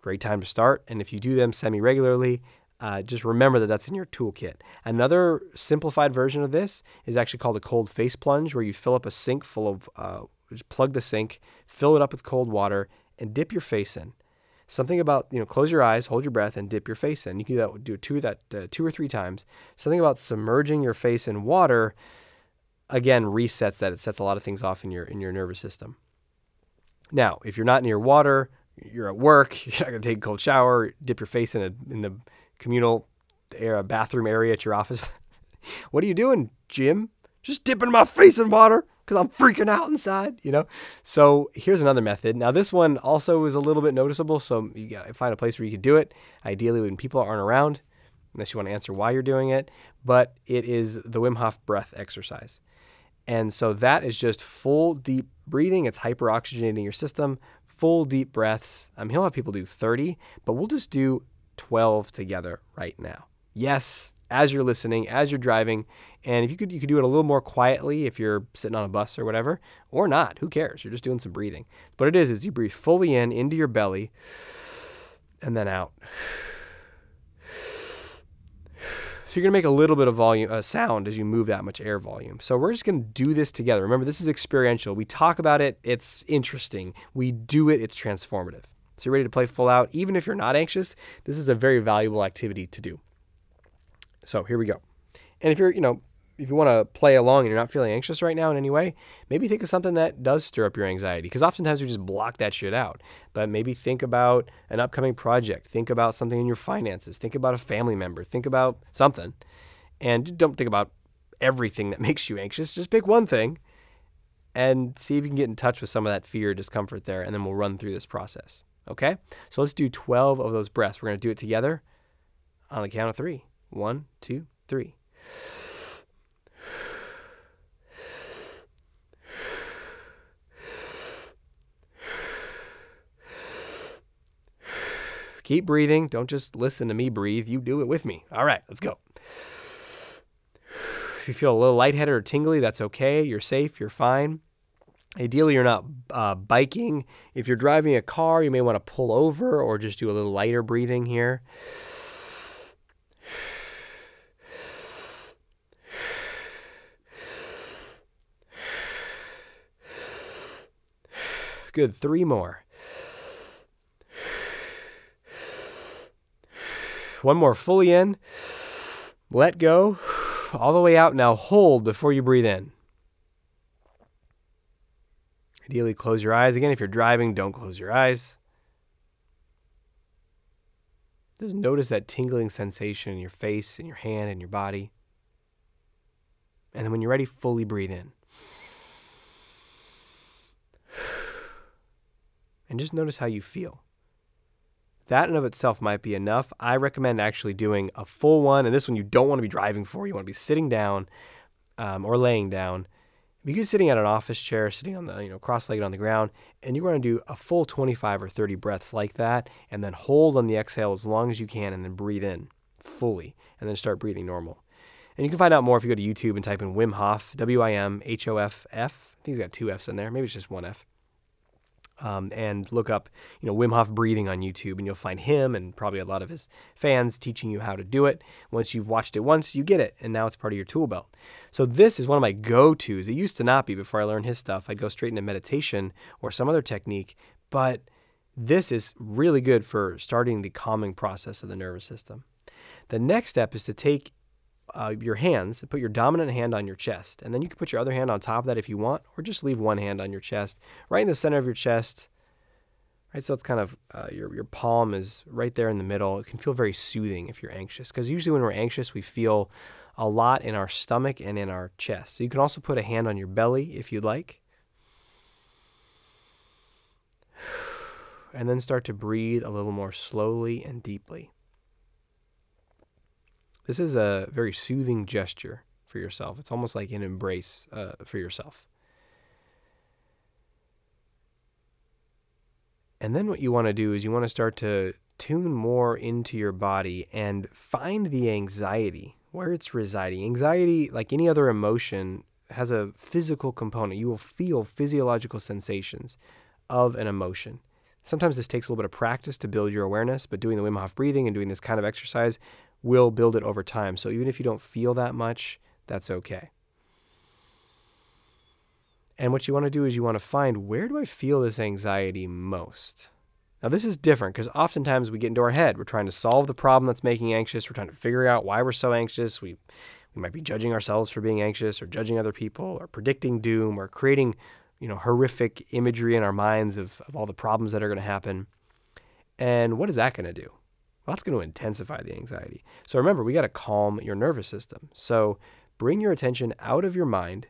great 0.02 0.20
time 0.20 0.40
to 0.40 0.48
start. 0.48 0.84
And 0.88 1.00
if 1.00 1.14
you 1.14 1.20
do 1.20 1.36
them 1.36 1.54
semi 1.54 1.80
regularly, 1.80 2.42
uh, 2.80 3.04
just 3.04 3.24
remember 3.24 3.60
that 3.60 3.68
that's 3.68 3.88
in 3.88 3.94
your 3.94 4.08
toolkit. 4.08 4.56
Another 4.84 5.44
simplified 5.54 6.12
version 6.12 6.42
of 6.42 6.52
this 6.52 6.82
is 7.06 7.16
actually 7.16 7.38
called 7.38 7.58
a 7.58 7.60
cold 7.60 7.88
face 7.88 8.16
plunge, 8.16 8.56
where 8.56 8.64
you 8.64 8.74
fill 8.74 8.96
up 8.96 9.06
a 9.06 9.12
sink 9.12 9.44
full 9.44 9.68
of, 9.68 9.88
uh, 9.96 10.22
just 10.50 10.68
plug 10.70 10.94
the 10.94 11.02
sink, 11.02 11.40
fill 11.68 11.96
it 11.96 12.02
up 12.02 12.12
with 12.12 12.24
cold 12.24 12.50
water, 12.50 12.90
and 13.20 13.32
dip 13.32 13.52
your 13.52 13.62
face 13.62 13.96
in. 13.96 14.14
Something 14.68 15.00
about 15.00 15.28
you 15.32 15.40
know, 15.40 15.46
close 15.46 15.72
your 15.72 15.84
eyes, 15.84 16.08
hold 16.08 16.24
your 16.24 16.32
breath, 16.32 16.58
and 16.58 16.70
dip 16.70 16.88
your 16.88 16.96
face 16.96 17.28
in. 17.28 17.40
You 17.40 17.46
can 17.46 17.56
do 17.56 17.62
that, 17.62 17.84
do 17.84 17.98
two 17.98 18.22
that 18.22 18.40
uh, 18.54 18.68
two 18.72 18.86
or 18.86 18.92
three 18.92 19.08
times. 19.08 19.46
Something 19.76 20.00
about 20.00 20.18
submerging 20.18 20.84
your 20.84 20.94
face 20.94 21.28
in 21.28 21.44
water, 21.44 21.94
again, 22.90 23.26
resets 23.26 23.80
that. 23.80 23.94
It 23.94 24.00
sets 24.00 24.20
a 24.20 24.24
lot 24.24 24.38
of 24.38 24.44
things 24.44 24.64
off 24.64 24.84
in 24.84 24.92
your 24.92 25.04
in 25.04 25.20
your 25.20 25.32
nervous 25.32 25.60
system. 25.60 25.98
Now, 27.12 27.40
if 27.44 27.58
you're 27.58 27.66
not 27.66 27.84
near 27.84 28.00
water, 28.00 28.50
you're 28.76 29.10
at 29.10 29.18
work, 29.18 29.66
you're 29.66 29.80
not 29.80 29.88
gonna 29.88 30.00
take 30.00 30.18
a 30.18 30.22
cold 30.22 30.42
shower, 30.42 30.94
dip 31.04 31.20
your 31.20 31.28
face 31.28 31.56
in 31.56 31.62
a 31.62 31.94
in 31.94 32.02
the 32.02 32.16
communal 32.60 33.08
bathroom 33.84 34.28
area 34.28 34.54
at 34.54 34.66
your 34.66 34.74
office. 34.74 35.08
what 35.92 36.04
are 36.04 36.08
you 36.08 36.14
doing, 36.14 36.50
Jim? 36.70 37.10
Just 37.42 37.66
dipping 37.66 37.92
my 37.92 38.06
face 38.06 38.38
in 38.38 38.50
water 38.50 38.86
because 39.06 39.18
I'm 39.18 39.30
freaking 39.30 39.70
out 39.70 39.90
inside, 39.90 40.40
you 40.44 40.52
know? 40.52 40.66
So 41.04 41.52
here's 41.54 41.82
another 41.82 42.02
method. 42.02 42.36
Now, 42.36 42.52
this 42.52 42.72
one 42.72 42.98
also 42.98 43.44
is 43.46 43.56
a 43.56 43.60
little 43.60 43.82
bit 43.82 43.94
noticeable. 43.94 44.40
So 44.40 44.70
you 44.74 44.90
got 44.90 45.08
to 45.08 45.14
find 45.14 45.34
a 45.34 45.38
place 45.38 45.60
where 45.60 45.66
you 45.66 45.72
can 45.72 45.82
do 45.82 45.98
it, 45.98 46.14
ideally 46.46 46.82
when 46.82 46.96
people 46.98 47.22
aren't 47.22 47.42
around, 47.42 47.82
unless 48.34 48.54
you 48.54 48.58
want 48.58 48.68
to 48.68 48.74
answer 48.74 48.94
why 48.94 49.12
you're 49.12 49.22
doing 49.22 49.50
it. 49.50 49.70
But 50.06 50.36
it 50.46 50.66
is 50.66 50.96
the 51.04 51.20
Wim 51.20 51.38
Hof 51.38 51.64
breath 51.66 51.94
exercise. 51.98 52.62
And 53.28 53.54
so 53.54 53.74
that 53.74 54.04
is 54.04 54.18
just 54.18 54.42
full 54.42 54.94
deep 54.94 55.28
breathing. 55.48 55.86
It's 55.86 56.00
hyperoxygenating 56.00 56.84
your 56.84 56.92
system, 56.92 57.40
full 57.68 58.06
deep 58.06 58.32
breaths. 58.32 58.92
Um, 58.98 59.10
he'll 59.10 59.24
have 59.24 59.34
people 59.34 59.54
do 59.54 59.66
30, 59.66 60.18
but 60.46 60.54
we'll 60.54 60.68
just 60.68 60.90
do 60.90 61.24
12 61.58 62.12
together 62.12 62.62
right 62.76 63.00
now. 63.00 63.26
Yes, 63.54 64.13
as 64.34 64.52
you're 64.52 64.64
listening, 64.64 65.08
as 65.08 65.32
you're 65.32 65.38
driving, 65.38 65.86
and 66.26 66.44
if 66.44 66.50
you 66.50 66.58
could, 66.58 66.72
you 66.72 66.80
could 66.80 66.90
do 66.90 66.98
it 66.98 67.04
a 67.04 67.08
little 67.08 67.24
more 67.24 67.40
quietly 67.40 68.08
if 68.08 68.20
you're 68.20 68.48
sitting 68.56 68.76
on 68.76 68.84
a 68.84 68.90
bus 68.90 69.20
or 69.20 69.26
whatever, 69.26 69.62
or 69.92 70.08
not. 70.08 70.40
Who 70.40 70.50
cares? 70.50 70.84
You're 70.84 70.92
just 70.92 71.04
doing 71.04 71.20
some 71.20 71.32
breathing. 71.32 71.66
But 71.98 72.08
it 72.08 72.16
is 72.16 72.32
is 72.32 72.44
you 72.44 72.52
breathe 72.52 72.72
fully 72.72 73.14
in 73.14 73.32
into 73.32 73.56
your 73.56 73.68
belly, 73.68 74.12
and 75.42 75.56
then 75.56 75.68
out. 75.70 75.94
So 79.26 79.40
you're 79.40 79.50
to 79.50 79.52
make 79.52 79.66
a 79.66 79.72
little 79.72 79.96
bit 79.96 80.08
of 80.08 80.14
volume, 80.14 80.52
uh, 80.52 80.62
sound 80.62 81.08
as 81.08 81.18
you 81.18 81.26
move 81.26 81.48
that 81.48 81.64
much 81.64 81.82
air 81.82 81.98
volume. 81.98 82.40
So 82.40 82.56
we're 82.56 82.72
just 82.72 82.86
to 82.86 83.00
do 83.00 83.34
this 83.34 83.52
together. 83.52 83.82
Remember, 83.82 84.06
this 84.06 84.22
is 84.22 84.28
experiential. 84.28 84.94
We 84.94 85.06
talk 85.06 85.40
about 85.40 85.60
it, 85.60 85.80
it's 85.82 86.24
interesting. 86.28 86.94
We 87.16 87.32
do 87.32 87.68
it, 87.68 87.82
it's 87.82 88.00
transformative. 88.00 88.66
So 88.98 89.06
you're 89.06 89.14
ready 89.14 89.24
to 89.24 89.32
play 89.32 89.48
full 89.48 89.70
out. 89.70 89.90
Even 89.92 90.16
if 90.16 90.28
you're 90.28 90.36
not 90.36 90.56
anxious, 90.56 90.96
this 91.24 91.40
is 91.40 91.50
a 91.50 91.56
very 91.56 91.80
valuable 91.80 92.24
activity 92.24 92.68
to 92.68 92.80
do. 92.80 93.00
So 94.26 94.44
here 94.44 94.58
we 94.58 94.66
go. 94.66 94.82
And 95.42 95.52
if 95.52 95.60
you're, 95.60 95.72
you 95.72 95.82
know, 95.82 96.02
if 96.38 96.50
you 96.50 96.56
want 96.56 96.70
to 96.70 96.86
play 97.00 97.16
along 97.16 97.42
and 97.42 97.50
you're 97.50 97.60
not 97.60 97.70
feeling 97.70 97.92
anxious 97.92 98.22
right 98.22 98.36
now 98.36 98.50
in 98.50 98.58
any 98.58 98.70
way, 98.70 98.96
maybe 99.30 99.48
think 99.48 99.62
of 99.62 99.70
something 99.70 99.94
that 99.94 100.24
does 100.24 100.44
stir 100.44 100.66
up 100.66 100.76
your 100.76 100.86
anxiety. 100.86 101.22
Because 101.22 101.44
oftentimes 101.44 101.82
we 101.82 101.88
just 101.88 102.06
block 102.06 102.38
that 102.38 102.54
shit 102.54 102.74
out. 102.74 103.02
But 103.34 103.50
maybe 103.50 103.74
think 103.74 104.02
about 104.02 104.50
an 104.70 104.80
upcoming 104.80 105.14
project. 105.14 105.68
Think 105.68 105.90
about 105.90 106.16
something 106.16 106.40
in 106.40 106.48
your 106.48 106.56
finances. 106.56 107.18
Think 107.18 107.36
about 107.36 107.54
a 107.54 107.60
family 107.60 107.96
member. 107.96 108.24
Think 108.24 108.46
about 108.46 108.80
something. 108.94 109.34
And 110.02 110.38
don't 110.38 110.58
think 110.58 110.68
about 110.68 110.92
everything 111.40 111.92
that 111.92 112.00
makes 112.02 112.30
you 112.30 112.38
anxious. 112.38 112.74
Just 112.74 112.90
pick 112.90 113.06
one 113.06 113.28
thing 113.28 113.60
and 114.56 114.98
see 114.98 115.18
if 115.18 115.24
you 115.24 115.30
can 115.30 115.36
get 115.36 115.50
in 115.50 115.56
touch 115.56 115.82
with 115.82 115.90
some 115.90 116.06
of 116.06 116.12
that 116.12 116.26
fear, 116.26 116.54
discomfort 116.54 117.06
there. 117.06 117.22
And 117.22 117.34
then 117.34 117.46
we'll 117.46 117.56
run 117.56 117.78
through 117.78 117.94
this 117.94 118.06
process. 118.08 118.64
Okay? 118.90 119.18
So 119.50 119.62
let's 119.62 119.74
do 119.74 119.88
12 119.88 120.40
of 120.40 120.52
those 120.52 120.70
breaths. 120.70 121.02
We're 121.02 121.10
going 121.10 121.20
to 121.20 121.28
do 121.28 121.32
it 121.32 121.38
together 121.38 121.84
on 122.72 122.82
the 122.82 122.90
count 122.90 123.10
of 123.10 123.16
three. 123.16 123.46
One, 123.74 124.06
two, 124.22 124.46
three. 124.68 124.94
Keep 135.44 135.66
breathing. 135.66 136.08
Don't 136.08 136.30
just 136.30 136.56
listen 136.56 136.88
to 136.88 136.94
me 136.94 137.10
breathe. 137.10 137.50
You 137.50 137.60
do 137.60 137.82
it 137.82 137.88
with 137.88 138.06
me. 138.06 138.24
All 138.32 138.46
right, 138.46 138.62
let's 138.70 138.80
go. 138.80 138.98
If 141.20 141.28
you 141.28 141.34
feel 141.34 141.58
a 141.58 141.60
little 141.60 141.76
lightheaded 141.76 142.14
or 142.14 142.22
tingly, 142.22 142.60
that's 142.60 142.80
okay. 142.80 143.24
You're 143.24 143.42
safe. 143.42 143.80
You're 143.80 143.90
fine. 143.90 144.40
Ideally, 145.20 145.54
you're 145.56 145.64
not 145.64 145.86
uh, 146.10 146.36
biking. 146.36 147.06
If 147.34 147.48
you're 147.48 147.58
driving 147.58 147.96
a 147.96 148.02
car, 148.02 148.44
you 148.44 148.52
may 148.52 148.62
want 148.62 148.76
to 148.76 148.92
pull 148.92 149.12
over 149.12 149.62
or 149.62 149.78
just 149.78 150.00
do 150.00 150.10
a 150.10 150.14
little 150.14 150.32
lighter 150.32 150.64
breathing 150.64 151.06
here. 151.06 151.42
Good. 161.74 161.96
Three 161.96 162.24
more. 162.24 162.64
One 167.22 167.36
more 167.38 167.56
fully 167.56 167.92
in. 167.92 168.16
Let 169.32 169.58
go. 169.58 169.98
All 170.54 170.72
the 170.72 170.82
way 170.82 170.96
out. 170.96 171.16
Now 171.16 171.36
hold 171.36 171.84
before 171.84 172.14
you 172.14 172.22
breathe 172.22 172.46
in. 172.46 172.72
Ideally, 175.70 175.94
close 175.94 176.24
your 176.24 176.34
eyes. 176.34 176.56
Again, 176.56 176.72
if 176.72 176.80
you're 176.80 176.88
driving, 176.88 177.34
don't 177.34 177.54
close 177.54 177.80
your 177.80 177.92
eyes. 177.92 178.38
Just 181.40 181.56
notice 181.56 181.90
that 181.90 182.08
tingling 182.08 182.50
sensation 182.50 183.14
in 183.14 183.20
your 183.20 183.30
face, 183.30 183.80
in 183.80 183.86
your 183.86 183.96
hand, 183.98 184.30
in 184.30 184.40
your 184.40 184.50
body. 184.50 184.92
And 186.74 186.86
then 186.86 186.92
when 186.92 187.02
you're 187.02 187.12
ready, 187.12 187.26
fully 187.26 187.66
breathe 187.66 187.92
in. 187.92 188.13
And 192.74 192.80
just 192.80 192.92
notice 192.92 193.18
how 193.18 193.28
you 193.28 193.40
feel. 193.40 193.84
That 195.06 195.30
in 195.30 195.36
of 195.36 195.46
itself 195.46 195.80
might 195.80 196.02
be 196.02 196.16
enough. 196.16 196.52
I 196.60 196.76
recommend 196.76 197.22
actually 197.22 197.54
doing 197.54 197.92
a 197.94 198.04
full 198.04 198.42
one, 198.42 198.66
and 198.66 198.74
this 198.74 198.88
one 198.88 198.98
you 198.98 199.04
don't 199.04 199.30
want 199.30 199.38
to 199.38 199.44
be 199.44 199.48
driving 199.48 199.86
for. 199.86 200.08
You 200.08 200.16
want 200.16 200.26
to 200.26 200.32
be 200.32 200.34
sitting 200.34 200.70
down 200.70 201.08
um, 201.78 202.04
or 202.04 202.18
laying 202.18 202.50
down. 202.50 202.88
Because 203.46 203.70
sitting 203.70 203.92
at 203.92 204.00
an 204.00 204.08
office 204.08 204.42
chair, 204.42 204.72
sitting 204.72 204.98
on 204.98 205.06
the 205.06 205.20
you 205.20 205.30
know 205.30 205.38
cross-legged 205.38 205.84
on 205.84 205.92
the 205.92 206.00
ground, 206.00 206.32
and 206.64 206.76
you 206.76 206.84
want 206.84 206.96
to 206.96 207.00
do 207.00 207.22
a 207.28 207.36
full 207.36 207.64
25 207.64 208.24
or 208.24 208.28
30 208.28 208.56
breaths 208.56 208.92
like 208.92 209.14
that, 209.14 209.52
and 209.70 209.84
then 209.84 209.94
hold 209.94 210.36
on 210.36 210.48
the 210.48 210.58
exhale 210.58 210.94
as 210.94 211.06
long 211.06 211.30
as 211.30 211.40
you 211.40 211.46
can, 211.46 211.74
and 211.74 211.86
then 211.86 211.94
breathe 211.94 212.24
in 212.24 212.48
fully, 212.80 213.36
and 213.62 213.70
then 213.70 213.76
start 213.76 214.00
breathing 214.00 214.26
normal. 214.26 214.64
And 215.16 215.26
you 215.26 215.30
can 215.30 215.38
find 215.38 215.54
out 215.54 215.64
more 215.64 215.78
if 215.78 215.84
you 215.84 215.90
go 215.90 215.96
to 215.96 216.02
YouTube 216.02 216.38
and 216.38 216.44
type 216.44 216.64
in 216.64 216.74
Wim 216.74 216.94
Hof, 216.94 217.36
W 217.38 217.62
I 217.62 217.74
M 217.74 218.02
H 218.04 218.28
O 218.28 218.38
F 218.38 218.66
F. 218.72 219.16
I 219.22 219.24
think 219.24 219.38
he's 219.38 219.44
got 219.44 219.54
two 219.54 219.70
F's 219.70 219.88
in 219.88 219.96
there. 219.96 220.10
Maybe 220.10 220.26
it's 220.26 220.34
just 220.34 220.50
one 220.50 220.66
F 220.66 220.88
um, 222.00 222.32
and 222.36 222.70
look 222.72 222.90
up, 222.90 223.10
you 223.42 223.48
know, 223.48 223.56
Wim 223.56 223.72
Hof 223.72 223.90
breathing 223.90 224.28
on 224.28 224.40
YouTube, 224.40 224.78
and 224.78 224.86
you'll 224.86 224.96
find 224.96 225.20
him 225.20 225.56
and 225.56 225.76
probably 225.76 226.00
a 226.00 226.06
lot 226.06 226.22
of 226.22 226.30
his 226.30 226.50
fans 226.76 227.18
teaching 227.18 227.50
you 227.50 227.62
how 227.62 227.76
to 227.76 227.84
do 227.84 228.06
it. 228.06 228.24
Once 228.52 228.74
you've 228.74 228.90
watched 228.90 229.16
it 229.16 229.22
once, 229.22 229.56
you 229.56 229.64
get 229.64 229.80
it, 229.80 229.96
and 230.02 230.12
now 230.12 230.28
it's 230.28 230.36
part 230.36 230.54
of 230.54 230.58
your 230.58 230.66
tool 230.66 230.88
belt. 230.88 231.16
So 231.52 231.66
this 231.66 232.00
is 232.00 232.08
one 232.08 232.18
of 232.18 232.22
my 232.22 232.32
go-tos. 232.32 233.08
It 233.08 233.14
used 233.14 233.38
to 233.38 233.44
not 233.44 233.66
be 233.66 233.76
before 233.76 234.02
I 234.02 234.06
learned 234.06 234.26
his 234.26 234.40
stuff. 234.40 234.70
I'd 234.70 234.78
go 234.78 234.90
straight 234.90 235.10
into 235.10 235.22
meditation 235.22 235.94
or 236.22 236.32
some 236.32 236.50
other 236.50 236.62
technique, 236.62 237.16
but 237.50 237.82
this 238.36 238.72
is 238.72 238.96
really 238.98 239.42
good 239.42 239.64
for 239.64 239.98
starting 240.00 240.42
the 240.42 240.50
calming 240.50 240.94
process 240.94 241.44
of 241.44 241.50
the 241.50 241.56
nervous 241.56 241.86
system. 241.86 242.24
The 242.90 243.00
next 243.00 243.30
step 243.30 243.56
is 243.56 243.64
to 243.66 243.74
take 243.74 244.12
uh, 244.74 244.94
your 245.00 245.16
hands 245.16 245.64
put 245.70 245.80
your 245.80 245.90
dominant 245.90 246.32
hand 246.32 246.54
on 246.54 246.68
your 246.68 246.76
chest. 246.76 247.22
And 247.22 247.34
then 247.34 247.42
you 247.42 247.48
can 247.48 247.58
put 247.58 247.72
your 247.72 247.82
other 247.82 247.92
hand 247.92 248.10
on 248.10 248.20
top 248.20 248.40
of 248.40 248.46
that 248.46 248.58
if 248.58 248.70
you 248.70 248.78
want, 248.78 249.04
or 249.18 249.24
just 249.24 249.44
leave 249.44 249.60
one 249.60 249.78
hand 249.78 250.02
on 250.02 250.12
your 250.12 250.22
chest, 250.22 250.60
right 250.90 251.02
in 251.02 251.08
the 251.08 251.16
center 251.16 251.38
of 251.38 251.46
your 251.46 251.54
chest. 251.54 252.08
Right, 253.14 253.24
so 253.24 253.34
it's 253.36 253.44
kind 253.44 253.60
of 253.60 253.78
uh, 253.94 254.08
your 254.12 254.34
your 254.34 254.44
palm 254.44 254.96
is 254.96 255.24
right 255.28 255.54
there 255.54 255.70
in 255.70 255.78
the 255.78 255.84
middle. 255.84 256.18
It 256.18 256.26
can 256.26 256.40
feel 256.40 256.54
very 256.54 256.74
soothing 256.74 257.28
if 257.28 257.44
you're 257.44 257.52
anxious, 257.52 257.92
because 257.92 258.10
usually 258.10 258.32
when 258.32 258.42
we're 258.42 258.52
anxious, 258.52 258.96
we 258.96 259.02
feel 259.02 259.52
a 259.98 260.08
lot 260.08 260.42
in 260.42 260.56
our 260.56 260.68
stomach 260.68 261.20
and 261.20 261.38
in 261.38 261.50
our 261.50 261.72
chest. 261.78 262.16
So 262.16 262.24
you 262.24 262.30
can 262.30 262.40
also 262.40 262.60
put 262.60 262.80
a 262.80 262.82
hand 262.82 263.08
on 263.08 263.18
your 263.18 263.28
belly 263.28 263.78
if 263.78 263.92
you'd 263.92 264.04
like. 264.04 264.42
And 268.36 268.50
then 268.50 268.60
start 268.60 268.84
to 268.86 268.94
breathe 268.96 269.44
a 269.44 269.52
little 269.52 269.72
more 269.72 269.92
slowly 269.92 270.66
and 270.66 270.82
deeply. 270.82 271.33
This 273.66 273.80
is 273.80 273.96
a 273.96 274.28
very 274.32 274.54
soothing 274.54 275.06
gesture 275.06 275.64
for 275.86 276.00
yourself. 276.00 276.40
It's 276.40 276.52
almost 276.52 276.76
like 276.76 276.92
an 276.92 277.04
embrace 277.04 277.68
uh, 277.72 277.94
for 278.04 278.18
yourself. 278.18 278.68
And 283.00 283.16
then 283.16 283.28
what 283.28 283.42
you 283.42 283.52
want 283.52 283.68
to 283.68 283.74
do 283.74 283.94
is 283.94 284.04
you 284.04 284.12
want 284.12 284.24
to 284.26 284.30
start 284.30 284.56
to 284.58 284.94
tune 285.18 285.54
more 285.54 285.96
into 285.96 286.38
your 286.38 286.52
body 286.52 287.08
and 287.14 287.48
find 287.52 288.12
the 288.12 288.30
anxiety 288.32 289.18
where 289.32 289.52
it's 289.52 289.74
residing. 289.74 290.24
Anxiety, 290.24 290.90
like 290.90 291.12
any 291.12 291.28
other 291.28 291.50
emotion, 291.50 292.24
has 292.52 292.72
a 292.72 292.92
physical 292.96 293.52
component. 293.52 294.00
You 294.00 294.08
will 294.08 294.18
feel 294.18 294.64
physiological 294.64 295.40
sensations 295.40 296.18
of 296.70 296.96
an 296.96 297.08
emotion. 297.08 297.60
Sometimes 298.04 298.36
this 298.36 298.48
takes 298.48 298.68
a 298.68 298.72
little 298.72 298.82
bit 298.82 298.86
of 298.86 298.92
practice 298.92 299.38
to 299.40 299.48
build 299.48 299.72
your 299.72 299.84
awareness, 299.84 300.26
but 300.26 300.40
doing 300.40 300.58
the 300.58 300.64
Wim 300.64 300.78
Hof 300.78 300.94
breathing 300.94 301.28
and 301.28 301.34
doing 301.34 301.48
this 301.48 301.60
kind 301.60 301.80
of 301.80 301.86
exercise 301.86 302.38
will 302.84 303.10
build 303.10 303.36
it 303.36 303.44
over 303.44 303.64
time. 303.64 303.98
So 303.98 304.10
even 304.10 304.28
if 304.28 304.40
you 304.40 304.44
don't 304.44 304.62
feel 304.62 304.94
that 304.94 305.16
much, 305.16 305.60
that's 305.88 306.12
okay. 306.12 306.50
And 309.18 309.32
what 309.32 309.48
you 309.48 309.54
want 309.54 309.66
to 309.66 309.72
do 309.72 309.86
is 309.86 309.96
you 309.96 310.04
want 310.04 310.16
to 310.16 310.24
find 310.24 310.68
where 310.68 310.88
do 310.88 310.98
I 310.98 311.06
feel 311.06 311.42
this 311.42 311.60
anxiety 311.60 312.28
most? 312.28 313.10
Now, 313.62 313.70
this 313.70 313.86
is 313.86 313.96
different 313.96 314.36
because 314.36 314.50
oftentimes 314.50 315.10
we 315.10 315.20
get 315.20 315.28
into 315.28 315.42
our 315.42 315.52
head. 315.52 315.78
We're 315.78 315.86
trying 315.86 316.08
to 316.08 316.12
solve 316.12 316.48
the 316.48 316.54
problem 316.54 316.88
that's 316.88 317.04
making 317.04 317.34
anxious. 317.34 317.70
We're 317.70 317.76
trying 317.76 317.90
to 317.90 317.96
figure 317.96 318.28
out 318.28 318.44
why 318.44 318.62
we're 318.62 318.74
so 318.74 318.92
anxious. 318.92 319.42
We, 319.42 319.56
we 320.14 320.22
might 320.22 320.34
be 320.34 320.42
judging 320.42 320.74
ourselves 320.74 321.10
for 321.10 321.22
being 321.22 321.42
anxious 321.42 321.82
or 321.82 321.88
judging 321.88 322.20
other 322.20 322.34
people 322.34 322.66
or 322.66 322.88
predicting 322.88 323.40
doom 323.40 323.80
or 323.80 323.88
creating 323.88 324.36
you 324.84 324.90
know, 324.90 324.98
horrific 324.98 325.66
imagery 325.72 326.18
in 326.18 326.24
our 326.24 326.34
minds 326.34 326.76
of, 326.76 327.02
of 327.08 327.16
all 327.16 327.26
the 327.26 327.34
problems 327.34 327.72
that 327.72 327.82
are 327.82 327.88
going 327.88 327.98
to 327.98 328.04
happen. 328.04 328.48
And 329.40 329.78
what 329.78 329.90
is 329.90 329.96
that 329.96 330.14
going 330.14 330.26
to 330.26 330.34
do? 330.34 330.52
Well, 331.06 331.14
that's 331.14 331.24
going 331.24 331.38
to 331.38 331.44
intensify 331.44 332.02
the 332.02 332.16
anxiety. 332.16 332.64
So 332.88 332.98
remember, 332.98 333.24
we 333.24 333.34
got 333.34 333.42
to 333.42 333.50
calm 333.50 334.00
your 334.02 334.16
nervous 334.16 334.48
system. 334.48 334.90
So 334.94 335.38
bring 335.78 336.00
your 336.00 336.14
attention 336.14 336.54
out 336.60 336.86
of 336.86 336.96
your 336.96 337.06
mind 337.06 337.48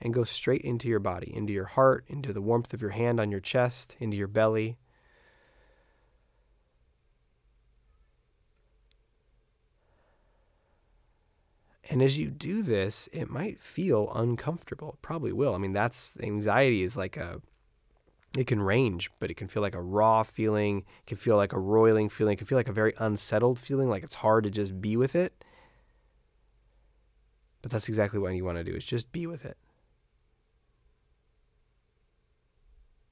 and 0.00 0.12
go 0.12 0.24
straight 0.24 0.62
into 0.62 0.88
your 0.88 0.98
body, 0.98 1.32
into 1.34 1.52
your 1.52 1.66
heart, 1.66 2.04
into 2.08 2.32
the 2.32 2.42
warmth 2.42 2.74
of 2.74 2.82
your 2.82 2.90
hand 2.90 3.20
on 3.20 3.30
your 3.30 3.40
chest, 3.40 3.96
into 4.00 4.16
your 4.16 4.26
belly. 4.26 4.76
And 11.88 12.02
as 12.02 12.18
you 12.18 12.30
do 12.30 12.62
this, 12.62 13.08
it 13.12 13.30
might 13.30 13.62
feel 13.62 14.10
uncomfortable. 14.12 14.94
It 14.94 15.02
probably 15.02 15.32
will. 15.32 15.54
I 15.54 15.58
mean, 15.58 15.72
that's 15.72 16.18
anxiety 16.20 16.82
is 16.82 16.96
like 16.96 17.16
a, 17.16 17.40
it 18.36 18.46
can 18.46 18.62
range, 18.62 19.10
but 19.20 19.30
it 19.30 19.34
can 19.34 19.48
feel 19.48 19.62
like 19.62 19.74
a 19.74 19.80
raw 19.80 20.22
feeling. 20.22 20.78
It 20.78 21.06
can 21.06 21.16
feel 21.16 21.36
like 21.36 21.52
a 21.52 21.58
roiling 21.58 22.08
feeling. 22.08 22.34
It 22.34 22.38
can 22.38 22.46
feel 22.46 22.58
like 22.58 22.68
a 22.68 22.72
very 22.72 22.92
unsettled 22.98 23.58
feeling, 23.58 23.88
like 23.88 24.02
it's 24.02 24.16
hard 24.16 24.44
to 24.44 24.50
just 24.50 24.80
be 24.80 24.96
with 24.96 25.14
it. 25.14 25.44
But 27.62 27.70
that's 27.70 27.88
exactly 27.88 28.18
what 28.18 28.34
you 28.34 28.44
want 28.44 28.58
to 28.58 28.64
do 28.64 28.74
is 28.74 28.84
just 28.84 29.10
be 29.12 29.26
with 29.26 29.44
it. 29.44 29.56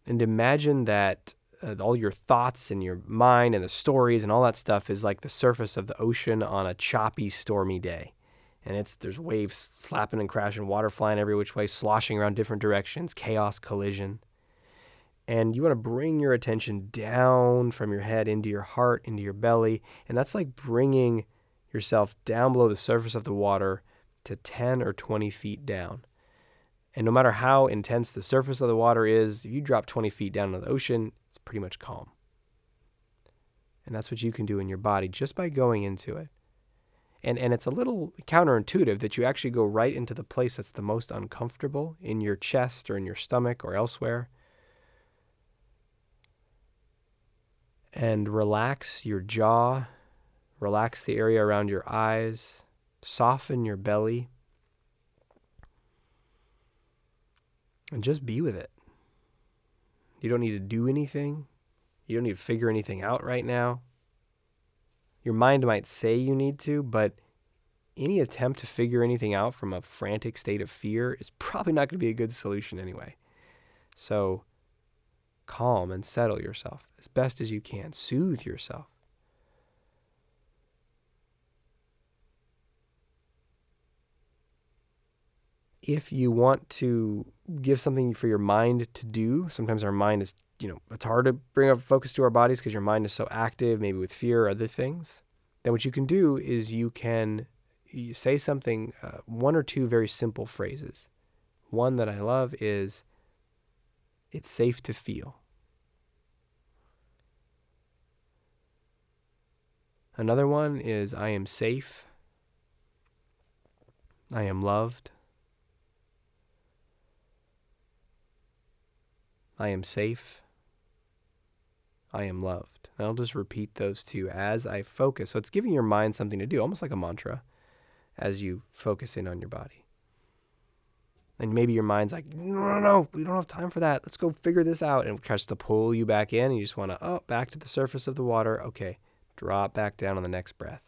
And 0.07 0.21
imagine 0.21 0.85
that 0.85 1.35
uh, 1.63 1.77
all 1.81 1.97
your 1.97 2.13
thoughts 2.13 2.71
and 2.71 2.85
your 2.85 3.01
mind 3.07 3.55
and 3.55 3.65
the 3.65 3.69
stories 3.71 4.23
and 4.23 4.31
all 4.31 4.43
that 4.43 4.57
stuff 4.57 4.91
is 4.91 5.03
like 5.03 5.23
the 5.23 5.29
surface 5.31 5.77
of 5.77 5.87
the 5.87 5.99
ocean 5.99 6.43
on 6.43 6.67
a 6.67 6.75
choppy, 6.75 7.31
stormy 7.31 7.79
day 7.79 8.13
and 8.67 8.77
it's 8.77 8.95
there's 8.95 9.19
waves 9.19 9.69
slapping 9.79 10.21
and 10.21 10.29
crashing, 10.29 10.67
water 10.67 10.91
flying 10.91 11.19
every 11.19 11.37
which 11.37 11.55
way, 11.55 11.67
sloshing 11.67 12.19
around 12.19 12.35
different 12.35 12.63
directions, 12.63 13.13
chaos, 13.13 13.59
collision. 13.59 14.21
And 15.27 15.57
you 15.57 15.63
want 15.63 15.73
to 15.73 15.77
bring 15.77 16.21
your 16.21 16.33
attention 16.33 16.89
down 16.93 17.71
from 17.71 17.93
your 17.93 18.03
head 18.03 18.29
into 18.29 18.49
your 18.49 18.63
heart, 18.63 19.03
into 19.05 19.23
your 19.23 19.33
belly, 19.33 19.83
and 20.09 20.19
that's 20.19 20.35
like 20.35 20.55
bringing 20.55 21.25
yourself 21.73 22.15
down 22.25 22.53
below 22.53 22.69
the 22.69 22.77
surface 22.77 23.15
of 23.15 23.25
the 23.25 23.33
water 23.33 23.83
to 24.25 24.37
10 24.37 24.83
or 24.83 24.93
20 24.93 25.31
feet 25.31 25.65
down. 25.65 26.05
And 26.95 27.05
no 27.05 27.11
matter 27.11 27.33
how 27.33 27.67
intense 27.67 28.11
the 28.11 28.23
surface 28.23 28.61
of 28.61 28.69
the 28.69 28.77
water 28.77 29.07
is, 29.07 29.45
if 29.45 29.51
you 29.51 29.61
drop 29.61 29.87
20 29.87 30.11
feet 30.11 30.33
down 30.33 30.55
into 30.55 30.61
the 30.61 30.71
ocean, 30.71 31.13
it's 31.29 31.39
pretty 31.39 31.59
much 31.59 31.79
calm. 31.79 32.11
And 33.85 33.95
that's 33.95 34.11
what 34.11 34.23
you 34.23 34.33
can 34.33 34.47
do 34.47 34.59
in 34.59 34.69
your 34.69 34.79
body 34.79 35.09
just 35.09 35.35
by 35.35 35.49
going 35.49 35.83
into 35.83 36.17
it. 36.17 36.29
And, 37.23 37.39
and 37.39 37.53
it's 37.55 37.67
a 37.67 37.71
little 37.71 38.13
counterintuitive 38.27 38.99
that 39.01 39.17
you 39.17 39.25
actually 39.25 39.51
go 39.51 39.65
right 39.65 39.95
into 39.95 40.15
the 40.15 40.23
place 40.23 40.57
that's 40.57 40.71
the 40.71 40.83
most 40.83 41.11
uncomfortable 41.11 41.97
in 42.01 42.21
your 42.21 42.37
chest 42.37 42.91
or 42.91 42.97
in 42.97 43.07
your 43.07 43.15
stomach 43.15 43.65
or 43.65 43.75
elsewhere. 43.75 44.29
And 47.95 48.29
relax 48.29 49.07
your 49.07 49.21
jaw, 49.21 49.85
relax 50.59 51.05
the 51.05 51.17
area 51.17 51.43
around 51.43 51.69
your 51.69 51.89
eyes, 51.89 52.65
soften 53.03 53.65
your 53.65 53.77
belly, 53.77 54.29
and 57.93 58.03
just 58.03 58.27
be 58.27 58.41
with 58.41 58.57
it. 58.57 58.71
You 60.21 60.29
don't 60.29 60.41
need 60.41 60.53
to 60.53 60.59
do 60.59 60.89
anything. 60.89 61.47
You 62.07 62.17
don't 62.17 62.25
need 62.25 62.37
to 62.37 62.43
figure 62.43 62.69
anything 62.69 63.03
out 63.03 63.23
right 63.23 63.45
now. 63.45 63.83
Your 65.23 65.35
mind 65.35 65.65
might 65.65 65.87
say 65.87 66.15
you 66.15 66.35
need 66.35 66.59
to, 66.61 66.83
but 66.83 67.13
any 67.97 68.21
attempt 68.21 68.59
to 68.61 68.67
figure 68.67 69.05
anything 69.05 69.35
out 69.35 69.55
from 69.55 69.73
a 69.73 69.81
frantic 69.81 70.37
state 70.37 70.61
of 70.61 70.71
fear 70.71 71.15
is 71.21 71.31
probably 71.39 71.73
not 71.73 71.89
going 71.89 71.99
to 71.99 72.05
be 72.05 72.09
a 72.09 72.15
good 72.15 72.33
solution 72.33 72.81
anyway. 72.81 73.17
So 73.95 74.43
calm 75.47 75.91
and 75.91 76.05
settle 76.05 76.41
yourself 76.41 76.89
as 76.99 77.09
best 77.09 77.41
as 77.41 77.51
you 77.51 77.61
can, 77.61 77.93
soothe 77.93 78.45
yourself. 78.45 78.87
If 85.83 86.13
you 86.13 86.31
want 86.31 86.71
to 86.71 87.27
give 87.61 87.79
something 87.79 88.15
for 88.15 88.27
your 88.27 88.39
mind 88.39 88.87
to 88.95 89.07
do, 89.07 89.49
sometimes 89.51 89.85
our 89.85 89.93
mind 89.93 90.23
is 90.23 90.35
you 90.61 90.69
know, 90.69 90.79
it's 90.91 91.05
hard 91.05 91.25
to 91.27 91.33
bring 91.33 91.69
a 91.69 91.77
focus 91.77 92.13
to 92.15 92.23
our 92.23 92.31
bodies 92.31 92.61
because 92.61 92.73
your 92.73 92.81
mind 92.81 93.05
is 93.05 93.13
so 93.13 93.27
active, 93.31 93.81
maybe 93.81 93.99
with 93.99 94.13
fear 94.13 94.45
or 94.45 94.49
other 94.49 94.69
things. 94.69 95.23
Then 95.63 95.73
what 95.73 95.85
you 95.85 95.91
can 95.91 96.05
do 96.05 96.37
is 96.37 96.73
you 96.73 96.91
can 96.91 97.47
you 97.95 98.15
say 98.15 98.37
something, 98.39 98.93
uh, 99.03 99.19
one 99.27 99.55
or 99.55 99.63
two 99.63 99.87
very 99.87 100.09
simple 100.09 100.47
phrases. 100.47 101.07
One 101.71 101.97
that 101.97 102.09
I 102.09 102.21
love 102.21 102.55
is, 102.61 103.05
it's 104.35 104.51
safe 104.51 104.83
to 104.83 104.93
feel. 104.93 105.37
Another 110.17 110.47
one 110.47 110.81
is, 110.81 111.15
I 111.15 111.29
am 111.29 111.47
safe. 111.47 112.05
I 114.33 114.43
am 114.43 114.61
loved. 114.61 115.13
I 119.59 119.69
am 119.69 119.85
safe. 119.85 120.43
I 122.13 122.25
am 122.25 122.43
loved. 122.43 122.89
And 122.99 123.07
I'll 123.07 123.15
just 123.15 123.35
repeat 123.37 123.77
those 123.77 124.03
two 124.03 124.29
as 124.29 124.67
I 124.67 124.83
focus. 124.83 125.31
So 125.31 125.39
it's 125.39 125.51
giving 125.51 125.73
your 125.73 125.83
mind 125.83 126.17
something 126.17 126.39
to 126.41 126.47
do, 126.47 126.61
almost 126.61 126.83
like 126.83 126.91
a 126.91 126.97
mantra, 126.97 127.43
as 128.19 128.43
you 128.43 128.63
focus 128.73 129.17
in 129.17 129.29
on 129.29 129.41
your 129.41 129.49
body. 129.49 129.84
And 131.39 131.53
maybe 131.53 131.73
your 131.73 131.83
mind's 131.83 132.13
like, 132.13 132.33
no, 132.33 132.55
no, 132.55 132.79
no, 132.79 133.09
we 133.13 133.25
don't 133.25 133.35
have 133.35 133.49
time 133.49 133.71
for 133.71 133.81
that. 133.81 134.03
Let's 134.05 134.17
go 134.17 134.31
figure 134.43 134.63
this 134.63 134.83
out. 134.83 135.07
And 135.07 135.19
it 135.19 135.23
to 135.47 135.57
pull 135.57 135.93
you 135.93 136.07
back 136.07 136.33
in. 136.33 136.47
And 136.47 136.57
you 136.57 136.63
just 136.63 136.77
want 136.77 136.93
to, 136.93 137.05
oh, 137.05 137.23
back 137.27 137.51
to 137.51 137.59
the 137.59 137.69
surface 137.69 138.07
of 138.07 138.15
the 138.15 138.23
water. 138.23 138.63
Okay, 138.63 138.99
drop 139.37 139.75
back 139.75 139.97
down 139.97 140.17
on 140.17 140.23
the 140.23 140.29
next 140.29 140.53
breath. 140.53 140.83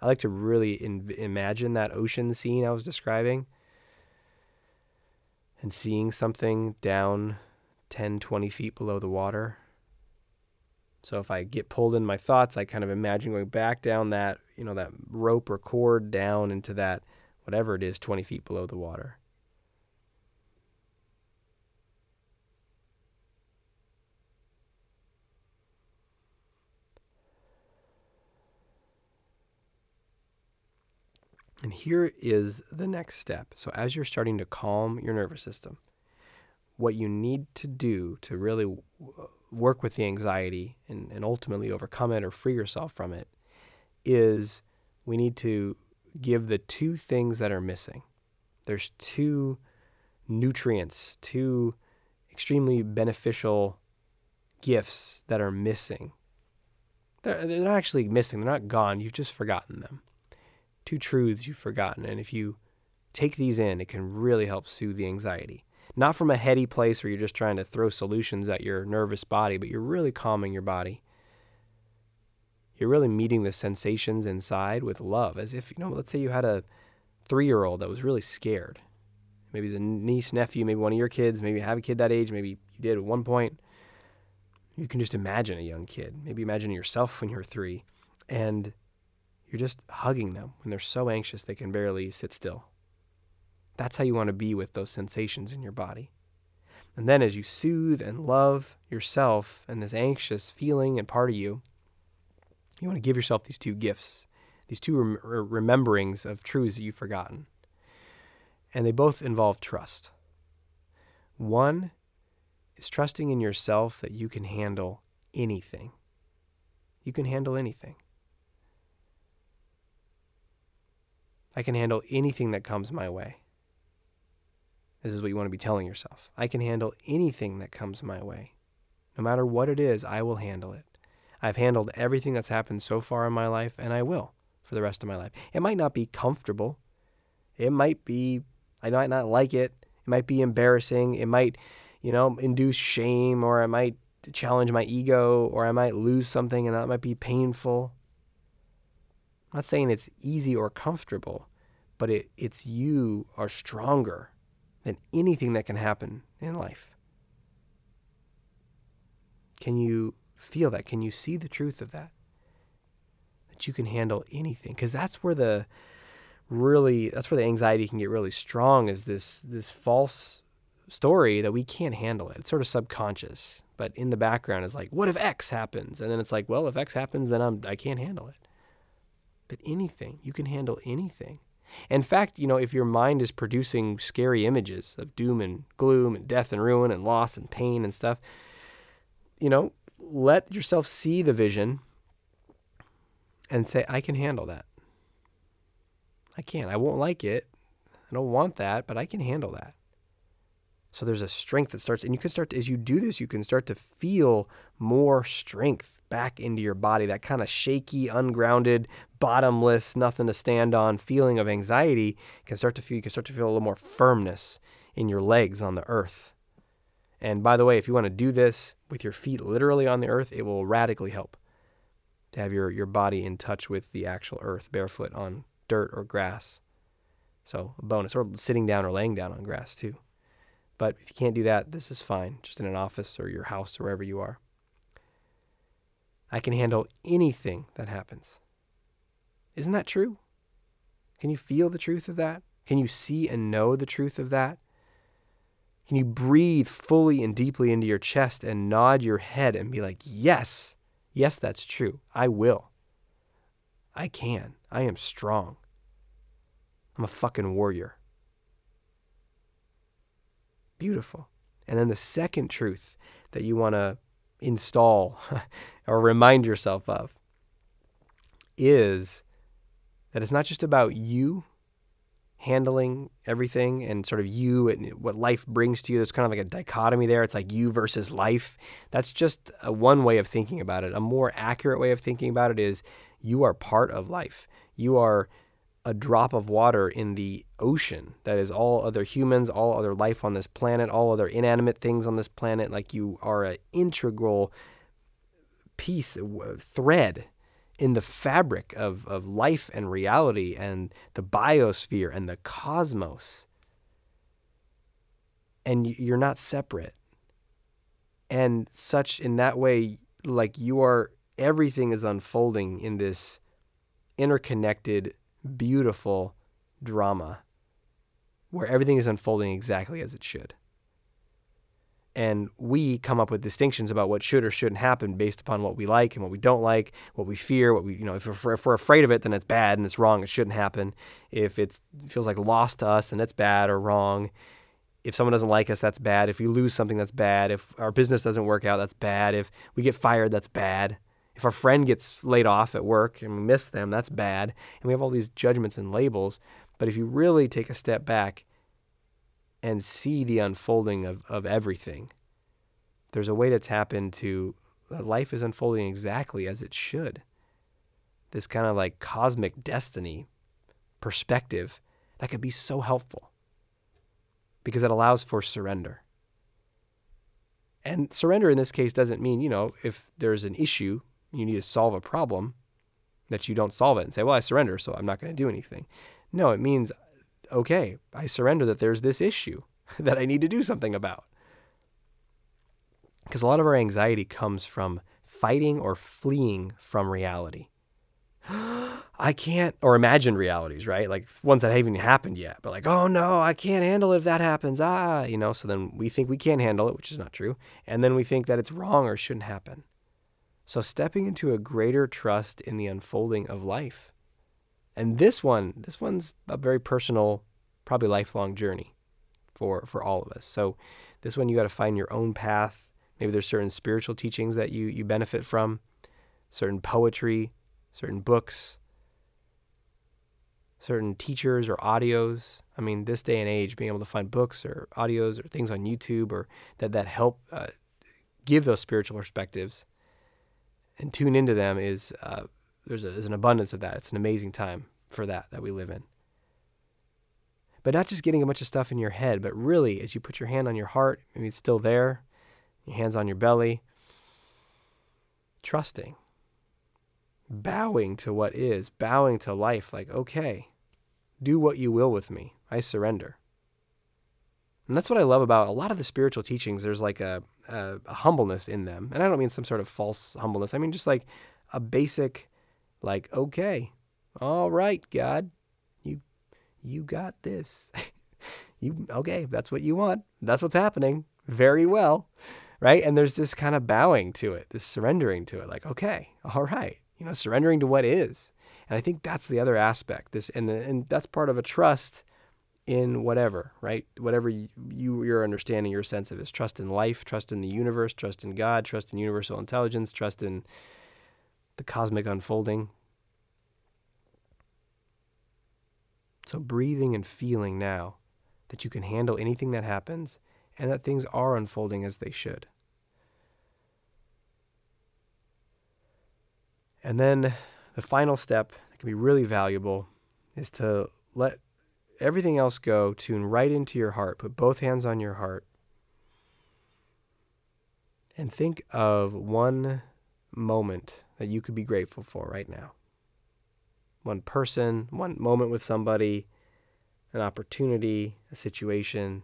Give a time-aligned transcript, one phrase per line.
[0.00, 3.46] I like to really in- imagine that ocean scene I was describing
[5.60, 7.36] and seeing something down
[7.90, 9.58] 10, 20 feet below the water
[11.02, 14.10] so if I get pulled in my thoughts, I kind of imagine going back down
[14.10, 17.02] that, you know, that rope or cord down into that,
[17.44, 19.16] whatever it is, 20 feet below the water.
[31.62, 33.48] And here is the next step.
[33.54, 35.76] So, as you're starting to calm your nervous system,
[36.76, 38.66] what you need to do to really
[39.52, 43.28] work with the anxiety and, and ultimately overcome it or free yourself from it
[44.04, 44.62] is
[45.04, 45.76] we need to
[46.20, 48.02] give the two things that are missing.
[48.66, 49.58] There's two
[50.28, 51.74] nutrients, two
[52.32, 53.78] extremely beneficial
[54.62, 56.12] gifts that are missing.
[57.22, 60.00] They're, they're not actually missing, they're not gone, you've just forgotten them.
[60.84, 62.04] Two truths you've forgotten.
[62.04, 62.56] And if you
[63.12, 65.64] take these in, it can really help soothe the anxiety
[65.96, 69.24] not from a heady place where you're just trying to throw solutions at your nervous
[69.24, 71.02] body, but you're really calming your body.
[72.76, 76.30] you're really meeting the sensations inside with love, as if, you know, let's say you
[76.30, 76.64] had a
[77.28, 78.80] three year old that was really scared.
[79.52, 81.98] Maybe it's a niece, nephew, maybe one of your kids, maybe you have a kid
[81.98, 83.60] that age, maybe you did at one point.
[84.76, 86.14] You can just imagine a young kid.
[86.24, 87.84] Maybe imagine yourself when you're three
[88.28, 88.72] and
[89.50, 92.64] you're just hugging them when they're so anxious they can barely sit still.
[93.76, 96.10] That's how you want to be with those sensations in your body.
[96.96, 101.36] And then as you soothe and love yourself and this anxious feeling and part of
[101.36, 101.62] you,
[102.80, 104.26] you want to give yourself these two gifts,
[104.68, 107.46] these two rem- rememberings of truths that you've forgotten.
[108.72, 110.10] And they both involve trust.
[111.36, 111.90] One
[112.76, 115.02] is trusting in yourself that you can handle
[115.34, 115.92] anything.
[117.02, 117.96] You can handle anything.
[121.54, 123.36] I can handle anything that comes my way.
[125.02, 126.30] This is what you want to be telling yourself.
[126.36, 128.52] I can handle anything that comes my way.
[129.16, 130.84] No matter what it is, I will handle it.
[131.42, 134.82] I've handled everything that's happened so far in my life, and I will for the
[134.82, 135.32] rest of my life.
[135.52, 136.78] It might not be comfortable.
[137.56, 138.42] It might be,
[138.82, 139.72] I might not like it.
[139.82, 141.14] It might be embarrassing.
[141.14, 141.56] It might,
[142.02, 143.96] you know, induce shame, or I might
[144.32, 147.92] challenge my ego, or I might lose something, and that might be painful.
[149.52, 151.48] I'm not saying it's easy or comfortable,
[151.98, 154.30] but it, it's you are stronger
[154.84, 156.90] than anything that can happen in life.
[159.60, 160.86] Can you feel that?
[160.86, 162.10] Can you see the truth of that?
[163.50, 165.66] That you can handle anything because that's where the
[166.48, 170.42] really that's where the anxiety can get really strong is this this false
[170.88, 172.38] story that we can't handle it.
[172.38, 176.00] It's sort of subconscious, but in the background is like, what if X happens?
[176.00, 178.36] And then it's like, well, if X happens, then I'm I can't handle it.
[179.50, 181.40] But anything, you can handle anything.
[181.90, 186.14] In fact, you know, if your mind is producing scary images of doom and gloom
[186.14, 188.18] and death and ruin and loss and pain and stuff,
[189.40, 191.80] you know, let yourself see the vision
[193.50, 194.66] and say, I can handle that.
[196.38, 196.68] I can.
[196.68, 197.48] I won't like it.
[197.92, 199.74] I don't want that, but I can handle that.
[200.92, 203.20] So there's a strength that starts, and you can start, to, as you do this,
[203.20, 207.06] you can start to feel more strength back into your body.
[207.06, 208.88] That kind of shaky, ungrounded,
[209.20, 213.26] bottomless, nothing to stand on feeling of anxiety can start to feel, you can start
[213.26, 214.58] to feel a little more firmness
[214.96, 216.34] in your legs on the earth.
[217.20, 220.00] And by the way, if you want to do this with your feet literally on
[220.00, 221.36] the earth, it will radically help
[222.32, 226.02] to have your, your body in touch with the actual earth, barefoot on dirt or
[226.02, 226.60] grass.
[227.44, 229.96] So a bonus, or sitting down or laying down on grass too.
[230.80, 233.44] But if you can't do that, this is fine, just in an office or your
[233.44, 234.38] house or wherever you are.
[236.32, 238.40] I can handle anything that happens.
[239.54, 240.16] Isn't that true?
[241.20, 242.42] Can you feel the truth of that?
[242.64, 244.56] Can you see and know the truth of that?
[245.86, 249.82] Can you breathe fully and deeply into your chest and nod your head and be
[249.82, 250.76] like, yes,
[251.12, 252.00] yes, that's true.
[252.14, 252.70] I will.
[253.94, 254.54] I can.
[254.72, 255.58] I am strong.
[256.96, 257.98] I'm a fucking warrior.
[260.80, 261.28] Beautiful.
[261.68, 262.96] And then the second truth
[263.32, 263.98] that you want to
[264.40, 265.20] install
[265.86, 267.14] or remind yourself of
[268.56, 269.22] is
[270.12, 271.44] that it's not just about you
[272.38, 275.98] handling everything and sort of you and what life brings to you.
[275.98, 277.22] There's kind of like a dichotomy there.
[277.22, 278.56] It's like you versus life.
[278.90, 280.94] That's just one way of thinking about it.
[280.94, 282.82] A more accurate way of thinking about it is
[283.20, 284.48] you are part of life.
[284.76, 285.28] You are
[285.84, 290.24] a drop of water in the ocean that is all other humans, all other life
[290.24, 292.70] on this planet, all other inanimate things on this planet.
[292.70, 294.52] Like you are an integral
[295.76, 296.18] piece,
[296.58, 297.24] thread
[297.78, 303.46] in the fabric of, of life and reality and the biosphere and the cosmos.
[305.64, 306.94] And you're not separate.
[308.28, 313.40] And such in that way, like you are, everything is unfolding in this
[314.18, 315.14] interconnected,
[315.56, 316.34] beautiful
[316.82, 317.40] drama
[318.50, 320.54] where everything is unfolding exactly as it should
[322.16, 325.76] and we come up with distinctions about what should or shouldn't happen based upon what
[325.76, 328.26] we like and what we don't like, what we fear, what we you know if
[328.26, 330.22] we're, if we're afraid of it, then it's bad and it's wrong.
[330.22, 330.94] It shouldn't happen.
[331.30, 334.30] If it feels like lost to us, then it's bad or wrong.
[335.04, 336.28] If someone doesn't like us, that's bad.
[336.28, 337.50] If we lose something, that's bad.
[337.50, 339.34] If our business doesn't work out, that's bad.
[339.34, 340.98] If we get fired, that's bad.
[341.40, 344.52] If our friend gets laid off at work and we miss them, that's bad.
[344.82, 346.38] And we have all these judgments and labels.
[346.76, 348.44] But if you really take a step back
[349.62, 352.12] and see the unfolding of, of everything.
[353.12, 354.54] There's a way to tap into
[354.90, 357.22] life is unfolding exactly as it should.
[358.32, 360.28] This kind of like cosmic destiny
[361.00, 361.80] perspective
[362.18, 363.30] that could be so helpful
[364.62, 366.02] because it allows for surrender.
[367.82, 371.00] And surrender in this case doesn't mean, you know, if there's an issue,
[371.32, 372.54] you need to solve a problem,
[373.28, 375.36] that you don't solve it and say, well, I surrender, so I'm not going to
[375.36, 375.86] do anything.
[376.32, 376.92] No, it means,
[377.50, 379.62] okay, I surrender that there's this issue
[379.98, 381.24] that I need to do something about.
[383.24, 387.68] Because a lot of our anxiety comes from fighting or fleeing from reality.
[389.22, 391.08] I can't, or imagined realities, right?
[391.08, 394.18] Like ones that haven't even happened yet, but like, oh no, I can't handle it
[394.18, 394.80] if that happens.
[394.80, 397.56] Ah, you know, so then we think we can't handle it, which is not true.
[397.86, 399.84] And then we think that it's wrong or shouldn't happen.
[400.70, 404.12] So stepping into a greater trust in the unfolding of life.
[404.94, 407.42] And this one, this one's a very personal,
[407.84, 408.94] probably lifelong journey
[409.52, 410.44] for for all of us.
[410.44, 410.76] So
[411.22, 412.88] this one you got to find your own path.
[413.18, 415.80] Maybe there's certain spiritual teachings that you you benefit from,
[416.50, 417.50] certain poetry,
[417.90, 418.78] certain books,
[420.78, 422.62] certain teachers or audios.
[422.78, 425.72] I mean, this day and age, being able to find books or audios or things
[425.72, 426.46] on YouTube or
[426.78, 427.66] that that help uh,
[428.44, 429.84] give those spiritual perspectives
[431.00, 432.42] and tune into them is uh,
[432.86, 433.96] there's, a, there's an abundance of that.
[433.96, 436.04] It's an amazing time for that that we live in.
[437.82, 440.20] But not just getting a bunch of stuff in your head, but really, as you
[440.20, 442.22] put your hand on your heart, maybe it's still there,
[442.84, 443.80] your hands on your belly,
[445.62, 446.14] trusting,
[447.48, 450.68] bowing to what is, bowing to life, like, okay,
[451.42, 452.54] do what you will with me.
[452.70, 453.36] I surrender.
[454.90, 456.82] And that's what I love about a lot of the spiritual teachings.
[456.82, 459.12] There's like a, a, a, humbleness in them.
[459.14, 460.74] And I don't mean some sort of false humbleness.
[460.74, 461.26] I mean just like
[461.72, 462.50] a basic,
[463.00, 463.92] like, okay,
[464.40, 465.52] all right, God,
[466.02, 466.22] you
[466.82, 467.92] you got this.
[468.80, 470.24] you okay, that's what you want.
[470.42, 471.24] That's what's happening.
[471.46, 472.26] Very well.
[472.80, 473.04] Right?
[473.04, 476.64] And there's this kind of bowing to it, this surrendering to it, like, okay, all
[476.64, 478.52] right you know, surrendering to what is.
[478.88, 480.32] And I think that's the other aspect.
[480.32, 482.24] This and and that's part of a trust
[482.90, 484.04] in whatever, right?
[484.18, 487.68] Whatever you, you your understanding, your sense of is trust in life, trust in the
[487.68, 490.64] universe, trust in God, trust in universal intelligence, trust in
[491.76, 492.88] the cosmic unfolding.
[496.46, 498.16] So breathing and feeling now
[498.70, 500.40] that you can handle anything that happens
[500.76, 502.66] and that things are unfolding as they should.
[507.04, 507.54] And then
[507.94, 510.08] the final step that can be really valuable
[510.56, 511.60] is to let
[512.20, 515.64] everything else go, tune right into your heart, put both hands on your heart,
[518.36, 520.02] and think of one
[520.54, 522.92] moment that you could be grateful for right now.
[524.22, 526.46] One person, one moment with somebody,
[527.32, 529.42] an opportunity, a situation.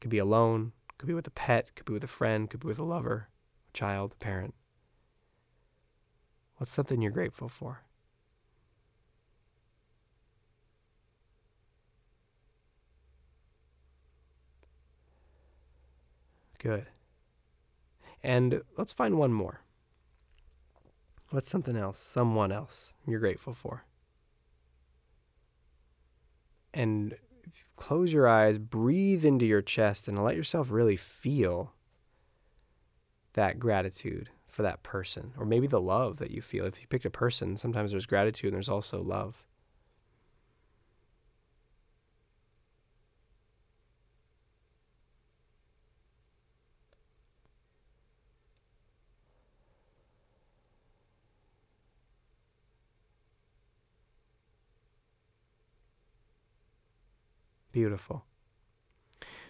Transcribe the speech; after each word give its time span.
Could 0.00 0.10
be 0.10 0.18
alone, 0.18 0.72
could 0.98 1.06
be 1.06 1.14
with 1.14 1.26
a 1.26 1.30
pet, 1.30 1.74
could 1.74 1.86
be 1.86 1.92
with 1.92 2.04
a 2.04 2.08
friend, 2.08 2.48
could 2.48 2.60
be 2.60 2.68
with 2.68 2.78
a 2.78 2.84
lover, 2.84 3.28
a 3.68 3.76
child, 3.76 4.12
a 4.12 4.16
parent. 4.16 4.54
What's 6.56 6.72
something 6.72 7.00
you're 7.00 7.10
grateful 7.10 7.48
for? 7.48 7.84
Good. 16.60 16.86
And 18.22 18.62
let's 18.76 18.92
find 18.92 19.18
one 19.18 19.32
more. 19.32 19.62
What's 21.30 21.48
something 21.48 21.76
else, 21.76 21.98
someone 21.98 22.52
else 22.52 22.92
you're 23.06 23.18
grateful 23.18 23.54
for? 23.54 23.84
And 26.74 27.16
close 27.76 28.12
your 28.12 28.28
eyes, 28.28 28.58
breathe 28.58 29.24
into 29.24 29.46
your 29.46 29.62
chest, 29.62 30.06
and 30.06 30.22
let 30.22 30.36
yourself 30.36 30.70
really 30.70 30.96
feel 30.96 31.72
that 33.32 33.58
gratitude 33.58 34.28
for 34.46 34.62
that 34.62 34.82
person, 34.82 35.32
or 35.38 35.46
maybe 35.46 35.66
the 35.66 35.80
love 35.80 36.18
that 36.18 36.30
you 36.30 36.42
feel. 36.42 36.66
If 36.66 36.80
you 36.80 36.86
picked 36.88 37.06
a 37.06 37.10
person, 37.10 37.56
sometimes 37.56 37.92
there's 37.92 38.06
gratitude 38.06 38.48
and 38.48 38.56
there's 38.56 38.68
also 38.68 39.02
love. 39.02 39.44
Beautiful. 57.80 58.24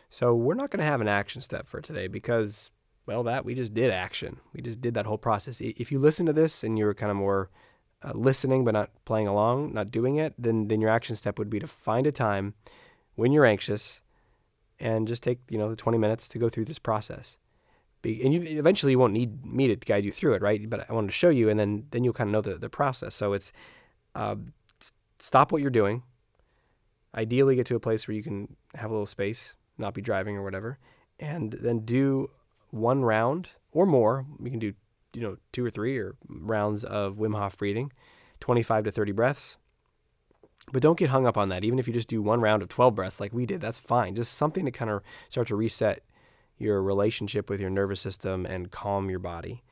So, 0.08 0.34
we're 0.34 0.54
not 0.54 0.70
going 0.70 0.78
to 0.78 0.90
have 0.90 1.00
an 1.00 1.08
action 1.08 1.40
step 1.40 1.66
for 1.66 1.80
today 1.80 2.06
because 2.06 2.70
well, 3.06 3.24
that 3.24 3.44
we 3.44 3.56
just 3.56 3.74
did 3.74 3.90
action. 3.90 4.38
We 4.52 4.62
just 4.62 4.80
did 4.80 4.94
that 4.94 5.04
whole 5.04 5.18
process. 5.18 5.60
If 5.60 5.90
you 5.90 5.98
listen 5.98 6.26
to 6.26 6.32
this 6.32 6.62
and 6.62 6.78
you're 6.78 6.94
kind 6.94 7.10
of 7.10 7.16
more 7.16 7.50
uh, 8.04 8.12
listening 8.14 8.64
but 8.64 8.70
not 8.70 8.90
playing 9.04 9.26
along, 9.26 9.74
not 9.74 9.90
doing 9.90 10.14
it, 10.14 10.32
then 10.38 10.68
then 10.68 10.80
your 10.80 10.90
action 10.90 11.16
step 11.16 11.36
would 11.36 11.50
be 11.50 11.58
to 11.58 11.66
find 11.66 12.06
a 12.06 12.12
time 12.12 12.54
when 13.16 13.32
you're 13.32 13.44
anxious 13.44 14.00
and 14.78 15.08
just 15.08 15.24
take 15.24 15.40
you 15.50 15.58
know 15.58 15.68
the 15.68 15.74
20 15.74 15.98
minutes 15.98 16.28
to 16.28 16.38
go 16.38 16.48
through 16.48 16.66
this 16.66 16.78
process. 16.78 17.36
Be, 18.02 18.22
and 18.24 18.32
you, 18.32 18.42
eventually 18.60 18.92
you 18.92 18.98
won't 19.00 19.12
need 19.12 19.44
me 19.44 19.66
to 19.66 19.74
guide 19.74 20.04
you 20.04 20.12
through 20.12 20.34
it, 20.34 20.42
right? 20.42 20.70
But 20.70 20.88
I 20.88 20.92
wanted 20.92 21.08
to 21.08 21.12
show 21.12 21.30
you, 21.30 21.48
and 21.48 21.58
then 21.58 21.86
then 21.90 22.04
you'll 22.04 22.14
kind 22.14 22.28
of 22.28 22.32
know 22.32 22.52
the, 22.52 22.58
the 22.58 22.70
process. 22.70 23.16
So 23.16 23.32
it's 23.32 23.52
uh, 24.14 24.36
stop 25.18 25.50
what 25.50 25.62
you're 25.62 25.70
doing. 25.70 26.04
Ideally, 27.14 27.56
get 27.56 27.66
to 27.66 27.76
a 27.76 27.80
place 27.80 28.06
where 28.06 28.14
you 28.14 28.22
can 28.22 28.56
have 28.74 28.90
a 28.90 28.94
little 28.94 29.06
space, 29.06 29.56
not 29.78 29.94
be 29.94 30.02
driving 30.02 30.36
or 30.36 30.42
whatever, 30.42 30.78
and 31.18 31.52
then 31.52 31.80
do 31.80 32.28
one 32.70 33.02
round 33.02 33.48
or 33.72 33.86
more. 33.86 34.26
You 34.42 34.50
can 34.50 34.60
do, 34.60 34.74
you 35.12 35.22
know, 35.22 35.36
two 35.52 35.64
or 35.64 35.70
three 35.70 35.98
or 35.98 36.14
rounds 36.28 36.84
of 36.84 37.16
Wim 37.16 37.36
Hof 37.36 37.58
breathing, 37.58 37.92
25 38.40 38.84
to 38.84 38.90
30 38.92 39.12
breaths. 39.12 39.56
But 40.72 40.82
don't 40.82 40.98
get 40.98 41.10
hung 41.10 41.26
up 41.26 41.36
on 41.36 41.48
that. 41.48 41.64
Even 41.64 41.78
if 41.78 41.88
you 41.88 41.94
just 41.94 42.08
do 42.08 42.22
one 42.22 42.40
round 42.40 42.62
of 42.62 42.68
12 42.68 42.94
breaths 42.94 43.18
like 43.18 43.32
we 43.32 43.46
did, 43.46 43.60
that's 43.60 43.78
fine. 43.78 44.14
Just 44.14 44.34
something 44.34 44.64
to 44.64 44.70
kind 44.70 44.90
of 44.90 45.02
start 45.28 45.48
to 45.48 45.56
reset 45.56 46.04
your 46.58 46.82
relationship 46.82 47.50
with 47.50 47.60
your 47.60 47.70
nervous 47.70 48.00
system 48.00 48.46
and 48.46 48.70
calm 48.70 49.10
your 49.10 49.18
body. 49.18 49.64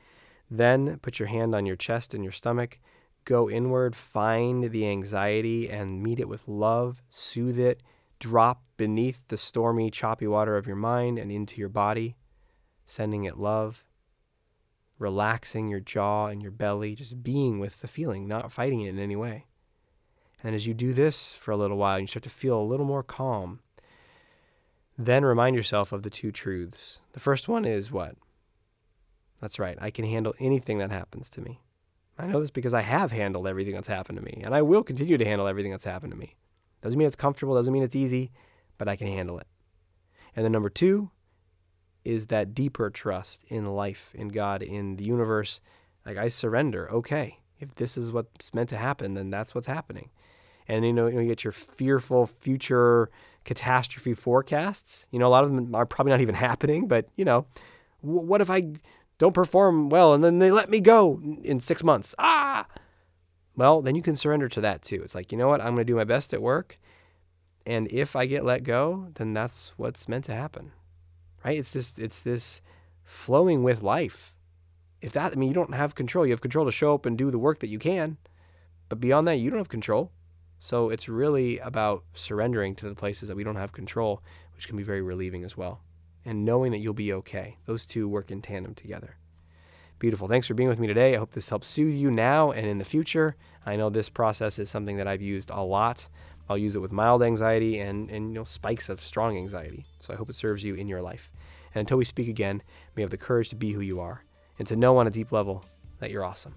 Then 0.51 0.99
put 0.99 1.19
your 1.19 1.29
hand 1.29 1.55
on 1.55 1.67
your 1.67 1.77
chest 1.77 2.15
and 2.15 2.25
your 2.25 2.33
stomach. 2.33 2.81
Go 3.29 3.51
inward, 3.51 3.95
find 3.95 4.71
the 4.71 4.89
anxiety 4.89 5.69
and 5.69 6.03
meet 6.03 6.19
it 6.19 6.31
with 6.31 6.49
love, 6.49 7.03
soothe 7.11 7.59
it, 7.59 7.83
drop 8.19 8.63
beneath 8.79 9.29
the 9.29 9.37
stormy, 9.37 9.91
choppy 9.91 10.27
water 10.27 10.57
of 10.57 10.67
your 10.67 10.77
mind 10.77 11.19
and 11.19 11.31
into 11.31 11.61
your 11.61 11.69
body 11.69 12.17
sending 12.87 13.25
it 13.25 13.37
love, 13.37 13.85
relaxing 14.99 15.69
your 15.69 15.79
jaw 15.79 16.29
and 16.29 16.41
your 16.41 16.51
belly, 16.51 16.95
just 16.95 17.23
being 17.23 17.59
with 17.59 17.83
the 17.83 17.87
feeling, 17.87 18.27
not 18.27 18.51
fighting 18.51 18.81
it 18.81 18.89
in 18.89 18.99
any 18.99 19.15
way. 19.15 19.45
And 20.43 20.55
as 20.55 20.67
you 20.67 20.73
do 20.73 20.95
this 20.95 21.35
for 21.35 21.51
a 21.51 21.57
little 21.59 21.77
while, 21.77 22.01
you 22.01 22.07
start 22.07 22.23
to 22.23 22.31
feel 22.31 22.59
a 22.59 22.65
little 22.65 22.87
more 22.87 23.03
calm. 23.03 23.61
Then 24.97 25.23
remind 25.23 25.55
yourself 25.55 25.93
of 25.93 26.03
the 26.03 26.09
two 26.09 26.33
truths. 26.33 27.01
The 27.13 27.21
first 27.21 27.47
one 27.47 27.67
is 27.67 27.93
what? 27.93 28.17
That's 29.39 29.59
right, 29.59 29.77
I 29.83 29.91
can 29.91 30.07
handle 30.07 30.35
anything 30.41 30.79
that 30.79 30.91
happens 30.91 31.29
to 31.31 31.43
me. 31.43 31.61
I 32.19 32.27
know 32.27 32.41
this 32.41 32.51
because 32.51 32.75
I 32.75 32.83
have 32.83 33.13
handled 33.13 33.47
everything 33.47 33.75
that's 33.75 33.89
happened 33.89 34.19
to 34.19 34.25
me, 34.25 34.43
and 34.45 34.55
I 34.55 34.63
will 34.63 34.83
continue 34.83 35.17
to 35.17 35.25
handle 35.25 35.47
everything 35.47 35.71
that's 35.71 35.85
happened 35.85 36.13
to 36.13 36.19
me. 36.19 36.37
Doesn't 36.83 36.99
mean 36.99 37.07
it's 37.07 37.17
comfortable, 37.17 37.55
doesn't 37.55 37.73
mean 37.73 37.83
it's 37.83 37.97
easy, 37.97 38.33
but 38.77 38.89
I 38.89 38.97
can 38.97 39.07
handle 39.07 39.39
it. 39.39 39.47
And 40.35 40.45
then 40.45 40.53
number 40.53 40.71
two 40.71 41.11
is 42.05 42.27
that 42.27 42.55
deeper 42.55 42.91
trust 42.91 43.45
in 43.49 43.67
life, 43.67 44.11
in 44.15 44.29
God, 44.29 44.63
in 44.63 44.97
the 44.97 45.05
universe. 45.05 45.61
Like 46.07 46.17
I 46.17 46.29
surrender. 46.29 46.91
Okay, 46.91 47.41
if 47.61 47.75
this 47.75 47.97
is 47.97 48.13
what's 48.13 48.55
meant 48.55 48.69
to 48.71 48.77
happen, 48.77 49.15
then 49.15 49.31
that's 49.31 49.55
what's 49.55 49.67
happening. 49.67 50.11
And 50.67 50.85
you 50.85 50.93
know, 50.93 51.07
you 51.07 51.25
get 51.27 51.45
your 51.45 51.53
fearful 51.53 52.27
future 52.27 53.11
catastrophe 53.45 54.15
forecasts. 54.15 55.07
You 55.11 55.19
know, 55.19 55.27
a 55.27 55.29
lot 55.29 55.45
of 55.45 55.55
them 55.55 55.75
are 55.75 55.87
probably 55.87 56.11
not 56.11 56.21
even 56.21 56.35
happening, 56.49 56.89
but 56.89 57.09
you 57.17 57.25
know, 57.25 57.47
what 58.01 58.41
if 58.41 58.51
I 58.51 58.75
don't 59.19 59.35
perform 59.35 59.89
well 59.89 60.15
and 60.15 60.23
then 60.23 60.39
they 60.39 60.51
let 60.51 60.71
me 60.71 60.81
go 60.81 61.21
in 61.43 61.61
six 61.61 61.85
months? 61.85 62.15
Ah, 62.19 62.67
well, 63.57 63.83
then 63.83 63.97
you 63.97 64.03
can 64.03 64.15
surrender 64.15 64.49
to 64.49 64.61
that 64.61 64.83
too. 64.83 65.03
It's 65.03 65.17
like, 65.17 65.33
you 65.33 65.39
know 65.39 65.49
what? 65.49 65.61
I'm 65.61 65.75
going 65.75 65.79
to 65.79 65.85
do 65.85 65.97
my 65.97 66.05
best 66.05 66.33
at 66.33 66.41
work. 66.41 66.79
And 67.67 67.91
if 67.93 68.15
I 68.15 68.25
get 68.25 68.45
let 68.45 68.63
go, 68.63 69.09
then 69.17 69.35
that's 69.35 69.73
what's 69.77 70.09
meant 70.09 70.25
to 70.27 70.35
happen. 70.35 70.73
Right? 71.45 71.59
It's 71.59 71.73
this, 71.73 71.99
it's 71.99 72.21
this 72.21 72.63
flowing 73.03 73.65
with 73.65 73.83
life. 73.83 74.37
If 75.01 75.13
that, 75.13 75.33
I 75.33 75.35
mean, 75.35 75.49
you 75.49 75.55
don't 75.55 75.75
have 75.75 75.97
control. 75.97 76.25
You 76.25 76.33
have 76.33 76.41
control 76.41 76.67
to 76.67 76.73
show 76.73 76.95
up 76.95 77.05
and 77.05 77.19
do 77.19 77.31
the 77.31 77.39
work 77.39 77.59
that 77.61 77.69
you 77.69 77.79
can. 77.79 78.17
But 78.89 79.01
beyond 79.01 79.27
that, 79.27 79.37
you 79.37 79.51
don't 79.51 79.59
have 79.59 79.69
control. 79.69 80.13
So 80.61 80.91
it's 80.91 81.09
really 81.09 81.59
about 81.59 82.05
surrendering 82.15 82.75
to 82.77 82.89
the 82.89 82.95
places 82.95 83.29
that 83.29 83.37
we 83.37 83.45
don't 83.45 83.57
have 83.57 83.73
control, 83.73 84.23
which 84.55 84.67
can 84.67 84.77
be 84.77 84.83
very 84.83 85.03
relieving 85.03 85.45
as 85.45 85.57
well. 85.57 85.83
And 86.29 86.45
knowing 86.45 86.73
that 86.73 86.79
you'll 86.79 86.93
be 86.93 87.11
okay. 87.15 87.57
Those 87.65 87.87
two 87.87 88.07
work 88.07 88.31
in 88.31 88.43
tandem 88.43 88.75
together. 88.75 89.17
Beautiful. 89.99 90.29
Thanks 90.29 90.47
for 90.47 90.53
being 90.53 90.69
with 90.69 90.79
me 90.79 90.87
today. 90.87 91.15
I 91.15 91.19
hope 91.19 91.31
this 91.31 91.49
helps 91.49 91.69
soothe 91.69 91.95
you 91.95 92.11
now 92.11 92.51
and 92.51 92.67
in 92.67 92.77
the 92.77 92.85
future. 92.85 93.35
I 93.65 93.77
know 93.77 93.89
this 93.89 94.11
process 94.11 94.59
is 94.59 94.69
something 94.69 94.99
that 94.99 95.09
I've 95.09 95.23
used 95.23 95.49
a 95.49 95.63
lot. 95.63 96.07
I'll 96.47 96.59
use 96.59 96.77
it 96.77 96.81
with 96.81 96.93
mild 96.93 97.23
anxiety 97.23 97.79
and, 97.79 98.11
and 98.11 98.29
you 98.29 98.35
know, 98.35 98.45
spikes 98.45 98.91
of 98.91 99.01
strong 99.01 99.39
anxiety. 99.39 99.87
So 100.01 100.13
I 100.13 100.19
hope 100.19 100.29
it 100.29 100.37
serves 100.37 100.63
you 100.63 100.75
in 100.75 100.87
your 100.87 101.01
life. 101.01 101.33
And 101.75 101.81
until 101.81 101.97
we 101.97 102.05
speak 102.05 102.29
again, 102.29 102.61
may 102.95 103.01
have 103.01 103.11
the 103.11 103.17
courage 103.17 103.49
to 103.49 103.57
be 103.57 103.73
who 103.73 103.81
you 103.81 103.99
are 103.99 104.23
and 104.59 104.69
to 104.69 104.77
know 104.77 104.99
on 104.99 105.07
a 105.07 105.11
deep 105.11 105.33
level 105.33 105.65
that 105.99 106.11
you're 106.11 106.27
awesome. 106.27 106.57